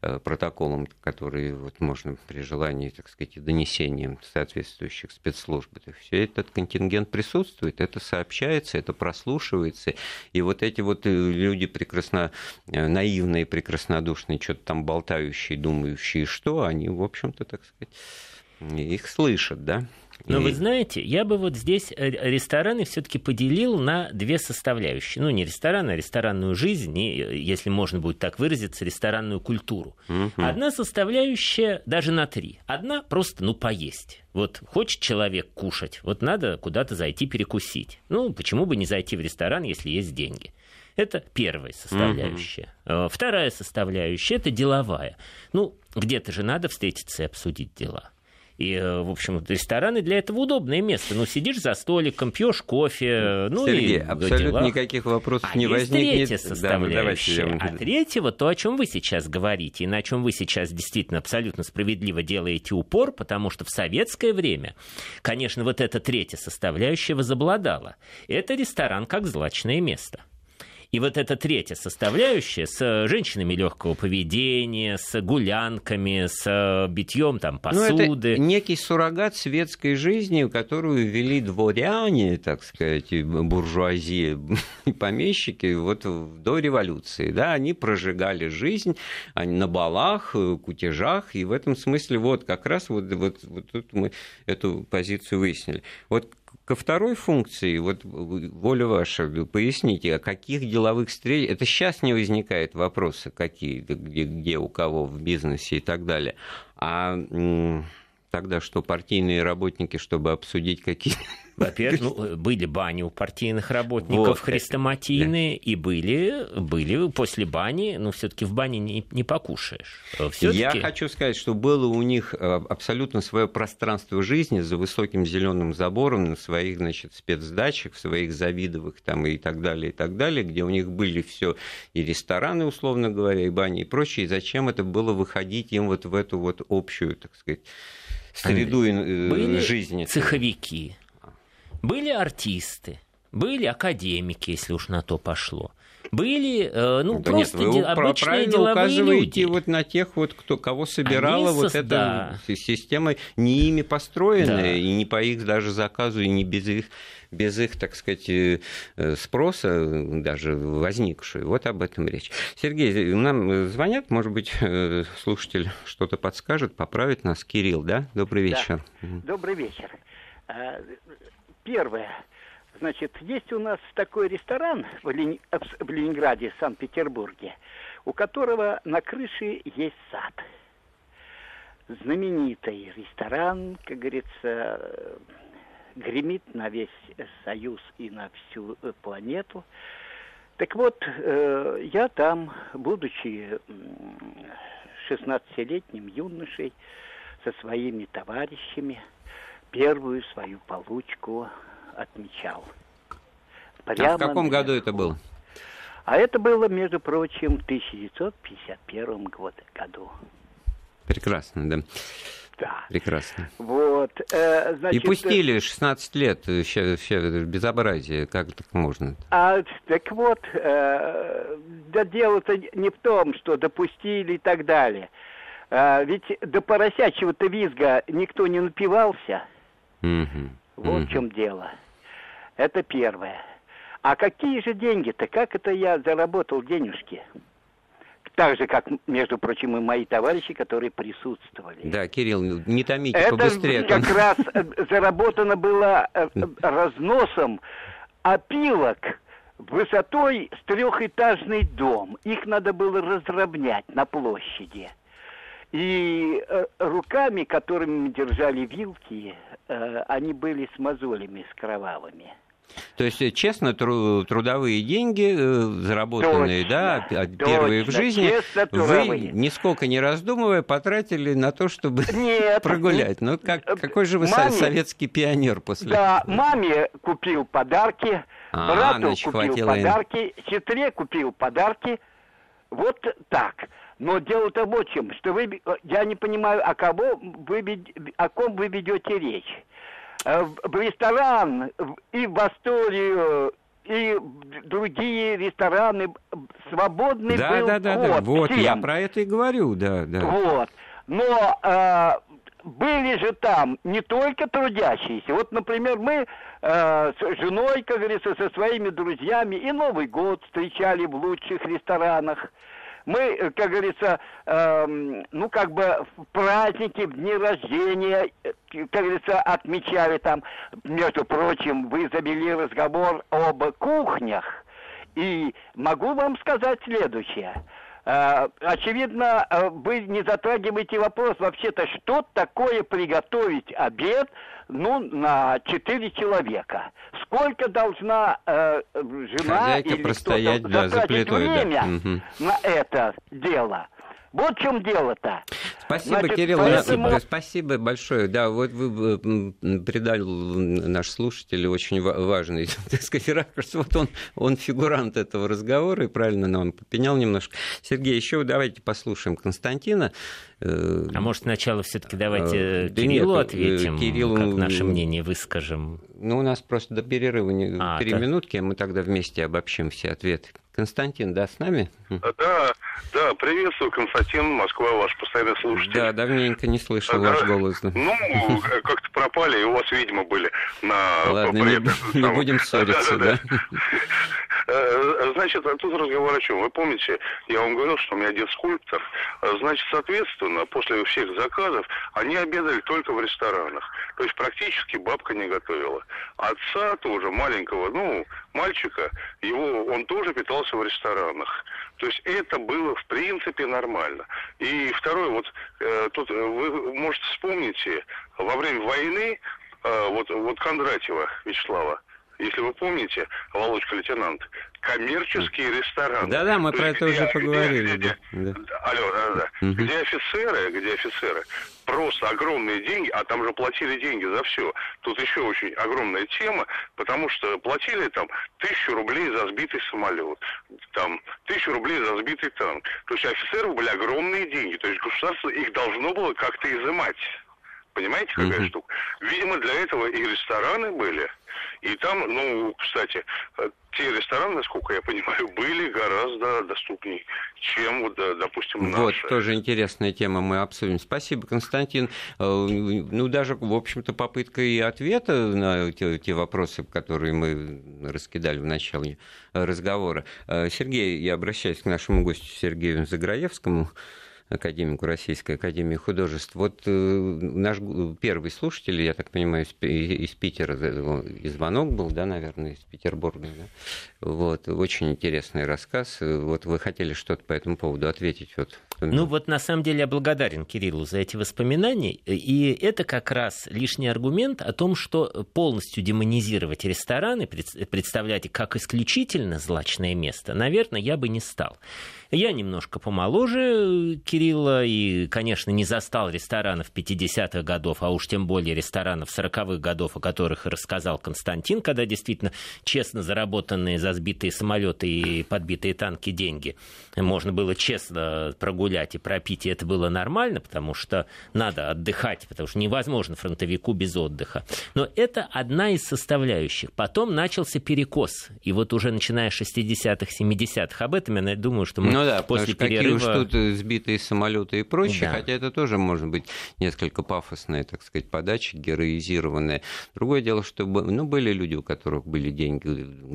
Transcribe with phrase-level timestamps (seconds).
[0.00, 5.70] э, протоколам, которые вот можно при желании, так сказать, и донесениям соответствующих спецслужб,
[6.00, 9.92] все этот контингент присутствует, это сообщается, это прослушивается,
[10.32, 12.32] и вот эти вот э, люди прекрасно
[12.66, 17.94] наивные, прекраснодушные, что-то там болтающие, думающие, что они, в общем-то, так сказать,
[18.78, 19.86] их слышат, да?
[20.26, 20.42] Но и...
[20.42, 25.22] вы знаете, я бы вот здесь э, рестораны все-таки поделил на две составляющие.
[25.22, 29.96] Ну, не рестораны, а ресторанную жизнь, и, если можно будет так выразиться, ресторанную культуру.
[30.08, 30.32] Угу.
[30.36, 32.60] Одна составляющая даже на три.
[32.66, 34.22] Одна просто, ну, поесть.
[34.32, 37.98] Вот хочет человек кушать, вот надо куда-то зайти перекусить.
[38.08, 40.52] Ну, почему бы не зайти в ресторан, если есть деньги?
[40.96, 42.72] Это первая составляющая.
[42.86, 43.08] Угу.
[43.08, 45.16] Вторая составляющая это деловая.
[45.52, 48.10] Ну, где-то же надо встретиться и обсудить дела.
[48.60, 51.14] И, э, в общем, рестораны для этого удобное место.
[51.14, 56.28] Ну, сидишь за столиком, пьешь кофе, ну Сергей, и абсолютно никаких вопросов а не возникнет.
[56.28, 57.46] третья составляющая.
[57.46, 61.20] Да, а третьего, то, о чем вы сейчас говорите, и на чем вы сейчас действительно
[61.20, 64.74] абсолютно справедливо делаете упор, потому что в советское время,
[65.22, 67.96] конечно, вот эта третья составляющая возобладала.
[68.28, 70.20] Это ресторан как злачное место.
[70.92, 77.38] И вот эта третья составляющая с э, женщинами легкого поведения, с гулянками, с э, битьем
[77.38, 78.06] там посуды.
[78.06, 84.36] Ну, это некий суррогат светской жизни, которую вели дворяне, так сказать, буржуазия
[84.84, 86.02] и помещики вот
[86.42, 87.30] до революции.
[87.30, 88.96] Да, они прожигали жизнь
[89.34, 93.70] они на балах, э, кутежах, и в этом смысле вот как раз вот, вот, вот
[93.70, 94.10] тут мы
[94.46, 95.84] эту позицию выяснили.
[96.08, 102.12] Вот Ко второй функции, вот воля ваша, поясните, о каких деловых встречах, это сейчас не
[102.12, 106.36] возникает вопросы, какие, где, где у кого в бизнесе и так далее,
[106.76, 107.16] а
[108.30, 111.14] тогда что, партийные работники, чтобы обсудить какие
[111.60, 115.62] во-первых, ну, были бани у партийных работников вот, хрестоматийные, да.
[115.62, 120.00] и были, были после бани, ну, все-таки в бане не, не покушаешь.
[120.12, 120.58] Всё-таки...
[120.58, 125.74] Я хочу сказать, что было у них э, абсолютно свое пространство жизни за высоким зеленым
[125.74, 130.44] забором на своих, значит, спецдачах, в своих завидовых там и так далее, и так далее,
[130.44, 131.56] где у них были все
[131.92, 134.24] и рестораны, условно говоря, и бани, и прочее.
[134.24, 137.60] И зачем это было выходить им вот в эту вот общую, так сказать,
[138.34, 140.04] среду э, были жизни?
[140.04, 140.96] цеховики,
[141.82, 143.00] были артисты,
[143.32, 145.72] были академики, если уж на то пошло.
[146.12, 149.52] Были, э, ну, да просто нет, вы обычные деловые указываете люди.
[149.52, 152.38] вот на тех, вот, кто, кого собирала Они вот эта да.
[152.54, 154.72] система, не ими построенная, да.
[154.72, 156.86] и не по их даже заказу, и не без их
[157.30, 158.58] без их, так сказать, э,
[159.16, 161.46] спроса даже возникшую.
[161.46, 162.32] Вот об этом речь.
[162.56, 167.44] Сергей, нам звонят, может быть, э, слушатель что-то подскажет, поправит нас.
[167.44, 168.08] Кирилл, да?
[168.14, 168.84] Добрый вечер.
[169.00, 169.08] Да.
[169.26, 169.90] Добрый вечер.
[171.62, 172.08] Первое.
[172.78, 175.40] Значит, есть у нас такой ресторан в, Лени...
[175.50, 177.54] в Ленинграде, Санкт-Петербурге,
[178.04, 180.32] у которого на крыше есть сад.
[181.88, 185.18] Знаменитый ресторан, как говорится,
[185.96, 186.88] гремит на весь
[187.44, 189.64] Союз и на всю планету.
[190.56, 193.58] Так вот, э, я там, будучи
[195.08, 196.72] 16-летним юношей,
[197.42, 199.00] со своими товарищами–
[199.70, 201.48] первую свою получку
[201.96, 202.64] отмечал.
[203.84, 204.50] Прямо а в каком наверху.
[204.50, 205.18] году это было?
[206.04, 209.24] А это было, между прочим, в 1951
[209.74, 210.10] году.
[211.06, 211.82] Прекрасно, да.
[212.58, 212.84] Да.
[212.88, 213.48] Прекрасно.
[213.58, 219.16] Вот, э, значит, И пустили 16 лет, все, все безобразие, как так можно?
[219.30, 221.56] А, так вот, э,
[221.88, 225.08] да дело-то не в том, что допустили и так далее.
[225.70, 229.44] А, ведь до поросячьего-то визга никто не напивался.
[230.02, 230.50] Угу.
[230.76, 231.06] Вот угу.
[231.06, 231.70] в чем дело.
[232.56, 233.40] Это первое.
[234.02, 235.26] А какие же деньги-то?
[235.26, 237.22] Как это я заработал денежки?
[238.34, 241.80] Так же, как, между прочим, и мои товарищи, которые присутствовали.
[241.84, 243.80] Да, Кирилл, не томите, это побыстрее.
[243.80, 246.28] Это как раз э, заработано было э,
[246.62, 247.60] разносом
[248.22, 249.20] опилок
[249.58, 252.16] высотой с трехэтажный дом.
[252.24, 254.88] Их надо было разровнять на площади.
[255.72, 259.34] И э, руками, которыми держали вилки,
[259.68, 262.32] э, они были с мозолями, с кровавыми.
[262.96, 268.32] То есть э, честно тру- трудовые деньги, заработанные, точно, да, первые точно, в жизни,
[268.72, 273.20] вы нисколько не раздумывая потратили на то, чтобы Нет, прогулять.
[273.20, 275.90] Ну как какой же вы маме, советский пионер после?
[275.90, 282.00] Да, маме купил подарки, а, брату значит, купил подарки, сестре купил подарки.
[282.70, 283.68] Вот так.
[284.00, 287.84] Но дело-то вот чем, что вы, я не понимаю, о, кого вы,
[288.16, 289.64] о ком вы ведете речь.
[290.24, 291.70] в ресторан
[292.10, 293.52] и в Асторию
[293.84, 294.18] и
[294.64, 296.08] другие рестораны
[296.70, 298.60] свободный да, был да, да, да, вот всем.
[298.60, 300.20] я про это и говорю, да, да.
[300.20, 300.70] Вот.
[301.06, 302.12] Но э,
[302.64, 305.34] были же там не только трудящиеся.
[305.34, 306.26] Вот, например, мы
[306.62, 312.50] э, с женой, как говорится, со своими друзьями и Новый год встречали в лучших ресторанах.
[313.10, 314.86] Мы, э, как говорится, э,
[315.32, 320.44] ну, как бы в праздники, в дни рождения, э, как говорится, отмечали там,
[320.84, 324.44] между прочим, вы завели разговор об кухнях.
[325.16, 327.52] И могу вам сказать следующее–
[328.04, 334.28] очевидно, э, вы не затрагиваете вопрос вообще-то, что такое приготовить обед
[334.68, 336.90] ну, на четыре человека.
[337.22, 342.00] Сколько должна э, жена Хозяйка или простоять, кто-то да, за затратить плитой, время
[342.38, 342.44] да.
[342.44, 343.88] На это дело?
[344.32, 345.42] Вот в чем дело-то.
[345.90, 346.58] Спасибо, Значит, Кирилл.
[346.58, 347.20] поэтому...
[347.20, 348.28] Спасибо большое.
[348.28, 353.74] Да, вот вы придали наш слушатель очень важный, так сказать, ракурс.
[353.74, 357.56] Вот он, он фигурант этого разговора и правильно нам попенял немножко.
[357.82, 360.12] Сергей, еще давайте послушаем Константина.
[360.60, 364.36] Э, а может, сначала все-таки давайте да Кириллу нет, э, ответим, Кириллу...
[364.36, 366.00] как наше мнение выскажем.
[366.22, 368.18] Ну, у нас просто до перерыва а, три да.
[368.18, 370.50] минутки, а мы тогда вместе обобщим все ответы.
[370.74, 371.90] Константин, да, с нами?
[372.10, 372.72] Да,
[373.14, 375.94] да, приветствую, Константин, Москва, ваш постоянный слушатель.
[375.94, 377.82] Да, давненько не слышал да, ваш голос.
[377.82, 380.50] Ну, как-то пропали, и у вас, видимо, были
[380.82, 381.24] на...
[381.26, 383.40] Ладно, не, не будем ссориться, да?
[384.66, 386.60] Э, значит, тут разговор о чем?
[386.60, 389.02] Вы помните, я вам говорил, что у меня дед скульптор.
[389.58, 393.84] Значит, соответственно, после всех заказов они обедали только в ресторанах.
[394.16, 396.04] То есть практически бабка не готовила.
[396.36, 399.10] Отца тоже маленького, ну, мальчика,
[399.42, 401.64] его, он тоже питался в ресторанах.
[401.96, 404.26] То есть это было в принципе нормально.
[404.58, 407.88] И второе, вот э, тут вы можете вспомнить,
[408.38, 409.38] во время войны
[409.84, 412.00] э, вот, вот Кондратьева Вячеслава,
[412.40, 414.42] если вы помните, Володька лейтенант,
[414.80, 416.30] коммерческие рестораны.
[416.30, 417.96] Да-да, мы про это уже поговорили.
[417.96, 418.76] Где, да, да.
[418.78, 419.66] Алло, да-да.
[419.66, 419.74] Угу.
[419.74, 421.42] Где офицеры, где офицеры,
[421.84, 424.72] просто огромные деньги, а там же платили деньги за все.
[425.02, 430.38] Тут еще очень огромная тема, потому что платили там тысячу рублей за сбитый самолет,
[430.92, 432.84] там тысячу рублей за сбитый танк.
[433.06, 437.16] То есть офицеров были огромные деньги, то есть государство их должно было как-то изымать.
[437.92, 438.66] Понимаете, какая угу.
[438.66, 438.94] штука?
[439.20, 441.28] Видимо, для этого и рестораны были.
[441.82, 443.24] И там, ну, кстати,
[443.58, 447.24] э, те рестораны, насколько я понимаю, были гораздо доступнее,
[447.60, 449.02] чем, вот, допустим, наши.
[449.02, 450.98] Вот, тоже интересная тема, мы обсудим.
[450.98, 452.08] Спасибо, Константин.
[452.38, 458.58] Э, ну, даже, в общем-то, попытка и ответа на те, те вопросы, которые мы раскидали
[458.58, 459.16] в начале
[459.54, 460.24] разговора.
[460.48, 463.90] Э, Сергей, я обращаюсь к нашему гостю Сергею Заграевскому
[464.50, 466.54] академику Российской Академии Художеств.
[466.54, 467.78] Вот э, наш
[468.20, 473.46] первый слушатель, я так понимаю, из, Питера, и звонок был, да, наверное, из Петербурга.
[473.56, 474.28] Да?
[474.28, 476.18] Вот, очень интересный рассказ.
[476.20, 478.52] Вот вы хотели что-то по этому поводу ответить?
[478.56, 478.78] Вот.
[479.00, 482.12] Ну вот на самом деле я благодарен Кириллу за эти воспоминания.
[482.12, 489.58] И это как раз лишний аргумент о том, что полностью демонизировать рестораны, представлять как исключительно
[489.58, 491.78] злачное место, наверное, я бы не стал.
[492.30, 498.74] Я немножко помоложе Кирилла и, конечно, не застал ресторанов 50-х годов, а уж тем более
[498.74, 502.52] ресторанов 40-х годов, о которых рассказал Константин, когда действительно
[502.84, 506.76] честно заработанные за сбитые самолеты и подбитые танки деньги
[507.16, 512.66] можно было честно прогулять и пропить, и это было нормально, потому что надо отдыхать, потому
[512.66, 514.64] что невозможно фронтовику без отдыха.
[514.94, 516.92] Но это одна из составляющих.
[516.92, 518.48] Потом начался перекос.
[518.62, 522.42] И вот уже начиная с 60-х, 70-х, об этом я думаю, что мы ну да,
[522.42, 523.18] после перерыва...
[523.18, 525.38] Какие уж тут сбитые самолеты и прочее, да.
[525.38, 526.44] хотя это тоже может быть
[526.78, 529.82] несколько пафосная, так сказать, подача, героизированная.
[530.14, 532.80] Другое дело, что ну, были люди, у которых были деньги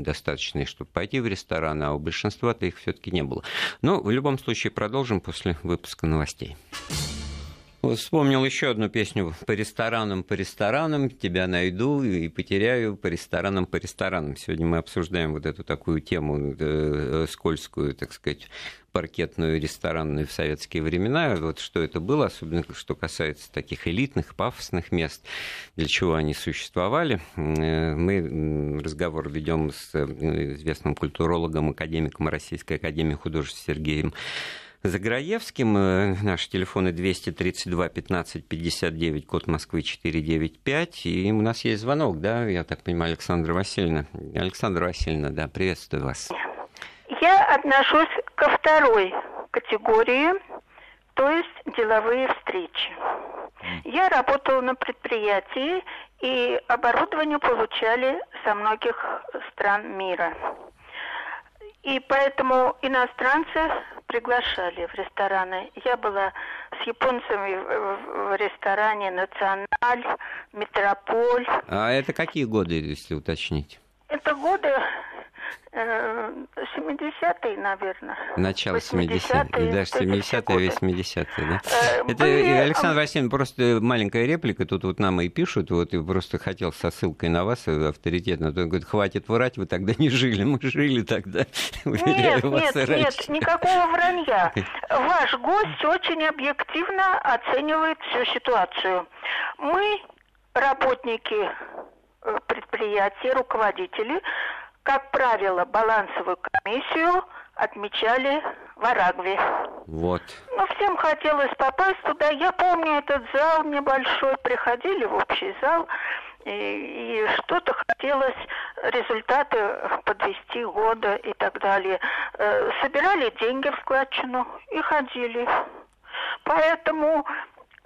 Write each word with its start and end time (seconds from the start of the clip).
достаточные, 0.02 0.66
чтобы 0.66 0.90
пойти 0.92 1.20
в 1.20 1.28
ресторан, 1.28 1.82
а 1.84 1.94
у 1.94 2.00
большинства-то 2.00 2.66
их 2.66 2.78
все-таки 2.78 3.12
не 3.12 3.24
было. 3.24 3.44
Но 3.82 4.02
в 4.02 4.10
любом 4.10 4.38
случае 4.40 4.72
продолжим 4.72 5.22
после 5.22 5.45
выпуска 5.64 6.08
новостей. 6.08 6.56
Вспомнил 7.94 8.44
еще 8.44 8.72
одну 8.72 8.90
песню 8.90 9.34
«По 9.46 9.52
ресторанам, 9.52 10.24
по 10.24 10.34
ресторанам, 10.34 11.10
тебя 11.10 11.46
найду 11.46 12.02
и 12.04 12.30
потеряю 12.30 12.98
по 12.98 13.08
ресторанам, 13.08 13.68
по 13.68 13.76
ресторанам». 13.76 14.36
Сегодня 14.36 14.66
мы 14.66 14.78
обсуждаем 14.78 15.34
вот 15.34 15.46
эту 15.46 15.64
такую 15.64 16.02
тему 16.02 16.56
э, 16.58 17.28
скользкую, 17.30 17.94
так 17.94 18.12
сказать, 18.14 18.50
паркетную, 18.92 19.62
ресторанную 19.62 20.26
в 20.26 20.32
советские 20.32 20.82
времена. 20.82 21.36
Вот 21.36 21.60
что 21.60 21.82
это 21.82 22.00
было, 22.00 22.28
особенно 22.28 22.64
что 22.74 22.96
касается 22.96 23.52
таких 23.52 23.88
элитных, 23.88 24.36
пафосных 24.36 24.92
мест, 24.92 25.26
для 25.76 25.88
чего 25.88 26.16
они 26.16 26.34
существовали. 26.34 27.22
Э, 27.36 27.94
мы 27.94 28.82
разговор 28.82 29.30
ведем 29.30 29.72
с 29.72 29.92
э, 29.94 30.06
известным 30.56 30.96
культурологом, 30.96 31.70
академиком 31.70 32.30
Российской 32.30 32.78
академии 32.78 33.14
художеств 33.14 33.64
Сергеем 33.64 34.14
Заграевским. 34.88 35.78
Э, 35.78 36.16
наши 36.22 36.50
телефоны 36.50 36.92
232 36.92 37.90
15 37.90 38.48
59, 38.48 39.28
код 39.28 39.48
Москвы 39.48 39.82
495. 39.82 41.06
И 41.06 41.32
у 41.32 41.42
нас 41.42 41.66
есть 41.66 41.82
звонок, 41.82 42.20
да, 42.20 42.46
я 42.46 42.64
так 42.64 42.84
понимаю, 42.84 43.12
Александра 43.12 43.54
Васильевна. 43.54 44.06
Александра 44.36 44.86
Васильевна, 44.86 45.30
да, 45.30 45.48
приветствую 45.48 46.04
вас. 46.04 46.32
Я 47.22 47.44
отношусь 47.56 48.10
ко 48.36 48.50
второй 48.50 49.14
категории, 49.52 50.30
то 51.14 51.30
есть 51.30 51.78
деловые 51.78 52.28
встречи. 52.28 52.92
Я 53.84 54.10
работала 54.10 54.62
на 54.62 54.76
предприятии, 54.76 55.84
И 56.22 56.60
оборудование 56.68 57.40
получали 57.40 58.20
со 58.44 58.56
многих 58.56 58.96
стран 59.52 59.98
мира. 59.98 60.34
И 61.84 62.00
поэтому 62.00 62.76
иностранцы 62.82 63.72
приглашали 64.16 64.86
в 64.86 64.94
рестораны. 64.96 65.72
Я 65.84 65.98
была 65.98 66.32
с 66.82 66.88
японцами 66.88 67.56
в, 67.58 68.36
ресторане 68.38 69.12
«Националь», 69.12 70.18
«Метрополь». 70.54 71.46
А 71.68 71.92
это 71.92 72.14
какие 72.14 72.46
годы, 72.46 72.76
если 72.76 73.14
уточнить? 73.14 73.80
Это 74.08 74.34
годы 74.36 74.70
70-е, 75.76 77.54
э, 77.54 77.58
наверное. 77.58 78.18
Начало 78.38 78.78
70-е, 78.78 79.72
даже 79.72 79.92
70-е, 79.92 80.70
80-е, 80.70 81.26
да? 81.38 81.62
Э, 81.66 82.04
Это, 82.08 82.24
были... 82.24 82.50
Александр 82.50 82.96
Васильевич, 82.96 83.32
просто 83.32 83.80
маленькая 83.82 84.26
реплика, 84.26 84.66
тут 84.66 84.84
вот 84.86 85.00
нам 85.00 85.20
и 85.22 85.28
пишут, 85.28 85.72
вот 85.72 85.94
и 85.94 86.02
просто 86.02 86.38
хотел 86.38 86.72
со 86.72 86.92
ссылкой 86.92 87.30
на 87.30 87.44
вас 87.44 87.68
э, 87.68 87.90
авторитетно, 87.90 88.54
то 88.54 88.66
говорит, 88.66 88.88
хватит 88.88 89.28
врать, 89.28 89.58
вы 89.58 89.66
тогда 89.66 89.94
не 89.98 90.10
жили, 90.10 90.44
мы 90.44 90.60
жили 90.62 91.02
тогда, 91.02 91.40
Нет, 91.86 92.44
нет, 92.44 92.76
нет, 92.90 93.30
никакого 93.30 93.88
вранья. 93.92 94.54
Ваш 94.90 95.38
гость 95.40 95.84
очень 95.84 96.24
объективно 96.24 97.18
оценивает 97.20 97.98
всю 98.10 98.26
ситуацию. 98.34 99.08
Мы, 99.58 100.00
работники 100.54 101.50
предприятия, 102.48 103.34
руководители, 103.34 104.22
как 104.86 105.10
правило, 105.10 105.66
балансовую 105.66 106.38
комиссию 106.38 107.26
отмечали 107.56 108.42
в 108.76 108.86
Арагве. 108.86 109.40
Вот. 109.88 110.22
Ну, 110.56 110.68
всем 110.76 110.96
хотелось 110.98 111.52
попасть 111.58 112.02
туда. 112.04 112.30
Я 112.30 112.52
помню 112.52 113.00
этот 113.00 113.24
зал 113.34 113.64
небольшой. 113.64 114.38
Приходили 114.44 115.06
в 115.06 115.14
общий 115.16 115.56
зал, 115.60 115.88
и, 116.46 116.52
и 116.52 117.28
что-то 117.38 117.74
хотелось, 117.74 118.36
результаты 118.84 119.58
подвести 120.04 120.64
года 120.64 121.16
и 121.16 121.34
так 121.34 121.60
далее. 121.60 122.00
Э, 122.38 122.70
собирали 122.84 123.34
деньги 123.42 123.70
в 123.70 123.80
складчину 123.80 124.46
и 124.70 124.82
ходили. 124.82 125.50
Поэтому 126.44 127.26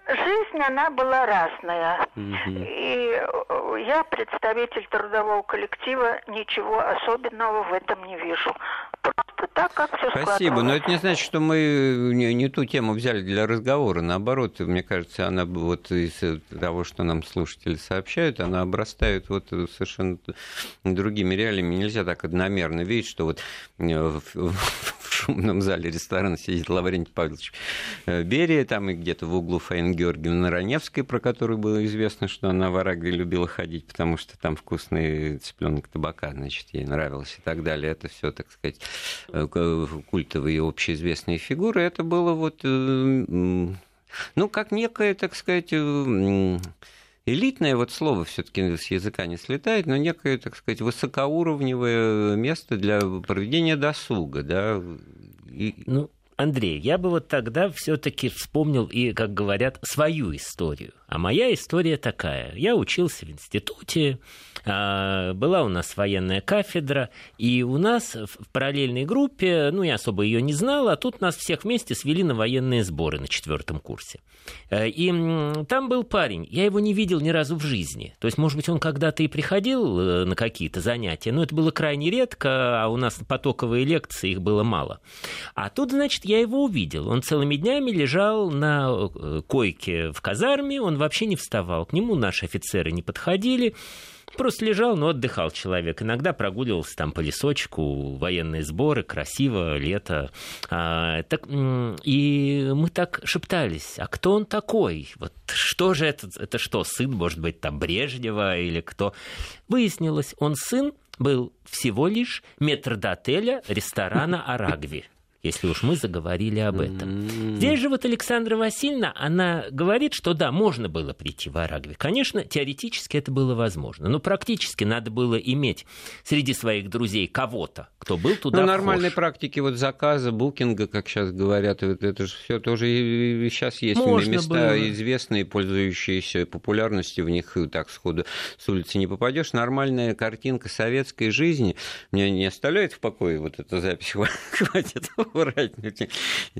жизнь, 0.09 0.63
она 0.65 0.89
была 0.89 1.25
разная. 1.25 2.07
Угу. 2.15 2.51
И 2.55 3.11
э, 3.13 3.83
я, 3.85 4.03
представитель 4.03 4.87
трудового 4.89 5.43
коллектива, 5.43 6.19
ничего 6.27 6.79
особенного 6.79 7.63
в 7.63 7.73
этом 7.73 8.03
не 8.05 8.17
вижу. 8.17 8.55
Просто 9.01 9.47
так, 9.53 9.73
как 9.73 9.97
все 9.97 10.09
Спасибо, 10.09 10.61
но 10.61 10.75
это 10.75 10.89
не 10.89 10.97
значит, 10.97 11.25
что 11.25 11.39
мы 11.39 12.11
не, 12.13 12.33
не 12.33 12.49
ту 12.49 12.65
тему 12.65 12.93
взяли 12.93 13.21
для 13.21 13.47
разговора. 13.47 14.01
Наоборот, 14.01 14.59
мне 14.59 14.83
кажется, 14.83 15.27
она 15.27 15.45
вот 15.45 15.91
из 15.91 16.21
того, 16.59 16.83
что 16.83 17.03
нам 17.03 17.23
слушатели 17.23 17.75
сообщают, 17.75 18.39
она 18.39 18.61
обрастает 18.61 19.29
вот 19.29 19.47
совершенно 19.49 20.17
другими 20.83 21.35
реалиями. 21.35 21.75
Нельзя 21.75 22.03
так 22.03 22.23
одномерно 22.23 22.81
видеть, 22.81 23.09
что 23.09 23.25
вот 23.25 23.39
э, 23.79 24.19
в, 24.33 24.88
шумном 25.19 25.61
зале 25.61 25.89
ресторана 25.89 26.37
сидит 26.37 26.69
Лаврентий 26.69 27.13
Павлович 27.13 27.53
э, 28.05 28.23
Берия, 28.23 28.65
там 28.65 28.89
и 28.89 28.93
где-то 28.93 29.25
в 29.25 29.35
углу 29.35 29.59
Фаин 29.59 29.93
Георгиевна 29.93 30.49
Раневская, 30.49 31.03
про 31.03 31.19
которую 31.19 31.57
было 31.57 31.85
известно, 31.85 32.27
что 32.27 32.49
она 32.49 32.69
в 32.69 32.77
Арагве 32.77 33.11
любила 33.11 33.47
ходить, 33.47 33.85
потому 33.87 34.17
что 34.17 34.37
там 34.37 34.55
вкусный 34.55 35.37
цыпленок 35.37 35.87
табака, 35.87 36.31
значит, 36.31 36.67
ей 36.73 36.85
нравилось 36.85 37.35
и 37.37 37.41
так 37.41 37.63
далее. 37.63 37.91
Это 37.91 38.07
все, 38.07 38.31
так 38.31 38.51
сказать, 38.51 38.79
э, 39.29 39.47
культовые 40.09 40.61
общеизвестные 40.67 41.37
фигуры. 41.37 41.81
Это 41.81 42.03
было 42.03 42.33
вот, 42.33 42.61
э, 42.63 43.25
ну, 44.35 44.49
как 44.49 44.71
некое, 44.71 45.13
так 45.13 45.35
сказать, 45.35 45.71
элитное 47.33 47.75
вот 47.75 47.91
слово 47.91 48.25
все-таки 48.25 48.77
с 48.77 48.91
языка 48.91 49.25
не 49.25 49.37
слетает, 49.37 49.85
но 49.85 49.97
некое, 49.97 50.37
так 50.37 50.55
сказать, 50.55 50.81
высокоуровневое 50.81 52.35
место 52.35 52.77
для 52.77 52.99
проведения 52.99 53.75
досуга, 53.75 54.43
да. 54.43 54.81
И... 55.51 55.75
Ну, 55.85 56.09
Андрей, 56.35 56.79
я 56.79 56.97
бы 56.97 57.09
вот 57.09 57.27
тогда 57.27 57.69
все-таки 57.69 58.29
вспомнил 58.29 58.85
и, 58.85 59.13
как 59.13 59.33
говорят, 59.33 59.79
свою 59.83 60.35
историю. 60.35 60.93
А 61.09 61.17
моя 61.17 61.51
история 61.51 61.97
такая. 61.97 62.53
Я 62.55 62.75
учился 62.75 63.25
в 63.25 63.31
институте, 63.31 64.19
а, 64.63 65.33
была 65.33 65.63
у 65.63 65.67
нас 65.67 65.97
военная 65.97 66.39
кафедра, 66.39 67.09
и 67.39 67.63
у 67.63 67.79
нас 67.79 68.15
в 68.15 68.47
параллельной 68.51 69.05
группе, 69.05 69.71
ну, 69.71 69.81
я 69.81 69.95
особо 69.95 70.21
ее 70.23 70.39
не 70.39 70.53
знал, 70.53 70.87
а 70.87 70.95
тут 70.97 71.19
нас 71.19 71.35
всех 71.35 71.63
вместе 71.63 71.95
свели 71.95 72.23
на 72.23 72.35
военные 72.35 72.83
сборы 72.83 73.19
на 73.19 73.27
четвертом 73.27 73.79
курсе. 73.79 74.19
Э, 74.69 74.87
и 74.87 75.09
там 75.67 75.89
был 75.89 76.03
парень, 76.03 76.47
я 76.49 76.65
его 76.65 76.79
не 76.79 76.93
видел 76.93 77.19
ни 77.21 77.29
разу 77.29 77.55
в 77.55 77.63
жизни. 77.63 78.15
То 78.19 78.27
есть, 78.27 78.37
может 78.37 78.57
быть, 78.57 78.69
он 78.69 78.79
когда-то 78.79 79.23
и 79.23 79.27
приходил 79.27 79.99
э, 79.99 80.25
на 80.25 80.35
какие-то 80.35 80.79
занятия, 80.79 81.31
но 81.31 81.41
это 81.41 81.55
было 81.55 81.71
крайне 81.71 82.11
редко, 82.11 82.83
а 82.83 82.87
у 82.87 82.97
нас 82.97 83.19
потоковые 83.27 83.83
лекции, 83.83 84.31
их 84.31 84.41
было 84.41 84.61
мало. 84.61 84.99
А 85.55 85.71
тут, 85.71 85.89
значит, 85.89 86.25
я 86.25 86.39
его 86.39 86.65
увидел. 86.65 87.09
Он 87.09 87.23
целыми 87.23 87.55
днями 87.55 87.89
лежал 87.89 88.51
на 88.51 88.89
э, 88.91 89.41
койке 89.47 90.11
в 90.11 90.21
казарме, 90.21 90.79
он 90.79 90.98
вообще 90.99 91.25
не 91.25 91.35
вставал. 91.35 91.85
К 91.85 91.93
нему 91.93 92.15
наши 92.15 92.45
офицеры 92.45 92.91
не 92.91 93.01
подходили. 93.01 93.75
Просто 94.37 94.63
лежал, 94.65 94.95
но 94.95 95.09
отдыхал 95.09 95.49
человек. 95.51 96.01
Иногда 96.01 96.33
прогуливался 96.33 96.95
там 96.95 97.11
по 97.11 97.19
лесочку, 97.19 98.15
военные 98.15 98.63
сборы, 98.63 99.03
красиво, 99.03 99.77
лето. 99.77 100.31
А, 100.69 101.23
так, 101.23 101.47
и 101.47 102.71
мы 102.73 102.89
так 102.89 103.21
шептались, 103.23 103.95
а 103.97 104.07
кто 104.07 104.33
он 104.33 104.45
такой? 104.45 105.09
Вот 105.17 105.33
что 105.47 105.93
же 105.93 106.05
это? 106.05 106.29
Это 106.37 106.59
что, 106.59 106.83
сын, 106.83 107.11
может 107.11 107.39
быть, 107.39 107.59
там 107.59 107.79
Брежнева 107.79 108.57
или 108.57 108.81
кто? 108.81 109.13
Выяснилось, 109.67 110.35
он 110.37 110.55
сын 110.55 110.93
был 111.17 111.51
всего 111.65 112.07
лишь 112.07 112.43
метрдотеля 112.59 113.61
ресторана 113.67 114.43
«Арагви» 114.45 115.05
если 115.41 115.67
уж 115.67 115.83
мы 115.83 115.95
заговорили 115.95 116.59
об 116.59 116.81
этом. 116.81 117.09
Mm-hmm. 117.09 117.55
Здесь 117.55 117.79
же 117.79 117.89
вот 117.89 118.03
Александра 118.05 118.57
Васильевна, 118.57 119.13
она 119.15 119.65
говорит, 119.71 120.13
что 120.13 120.33
да, 120.33 120.51
можно 120.51 120.89
было 120.89 121.13
прийти 121.13 121.49
в 121.49 121.57
Арагве. 121.57 121.95
Конечно, 121.97 122.43
теоретически 122.43 123.17
это 123.17 123.31
было 123.31 123.55
возможно, 123.55 124.09
но 124.09 124.19
практически 124.19 124.83
надо 124.83 125.11
было 125.11 125.35
иметь 125.35 125.85
среди 126.23 126.53
своих 126.53 126.89
друзей 126.89 127.27
кого-то, 127.27 127.87
кто 127.99 128.17
был 128.17 128.35
туда 128.35 128.61
Ну, 128.61 128.67
нормальной 128.67 129.11
практики 129.11 129.59
вот 129.59 129.75
заказа, 129.75 130.31
букинга, 130.31 130.87
как 130.87 131.07
сейчас 131.07 131.31
говорят, 131.31 131.81
вот 131.83 132.03
это 132.03 132.27
же 132.27 132.33
все 132.43 132.59
тоже 132.59 132.89
и 132.89 133.49
сейчас 133.49 133.81
есть 133.81 133.99
можно 133.99 134.31
места 134.31 134.49
было. 134.49 134.89
известные, 134.89 135.45
пользующиеся 135.45 136.45
популярностью, 136.45 137.25
в 137.25 137.29
них 137.29 137.57
так 137.71 137.89
сходу 137.89 138.25
с 138.57 138.67
улицы 138.67 138.97
не 138.97 139.07
попадешь. 139.07 139.53
Нормальная 139.53 140.15
картинка 140.15 140.69
советской 140.69 141.29
жизни 141.29 141.75
меня 142.11 142.29
не 142.29 142.45
оставляет 142.45 142.93
в 142.93 142.99
покое 142.99 143.39
вот 143.39 143.59
эта 143.59 143.79
запись, 143.79 144.13
хватит 144.51 145.09
врать. 145.33 145.73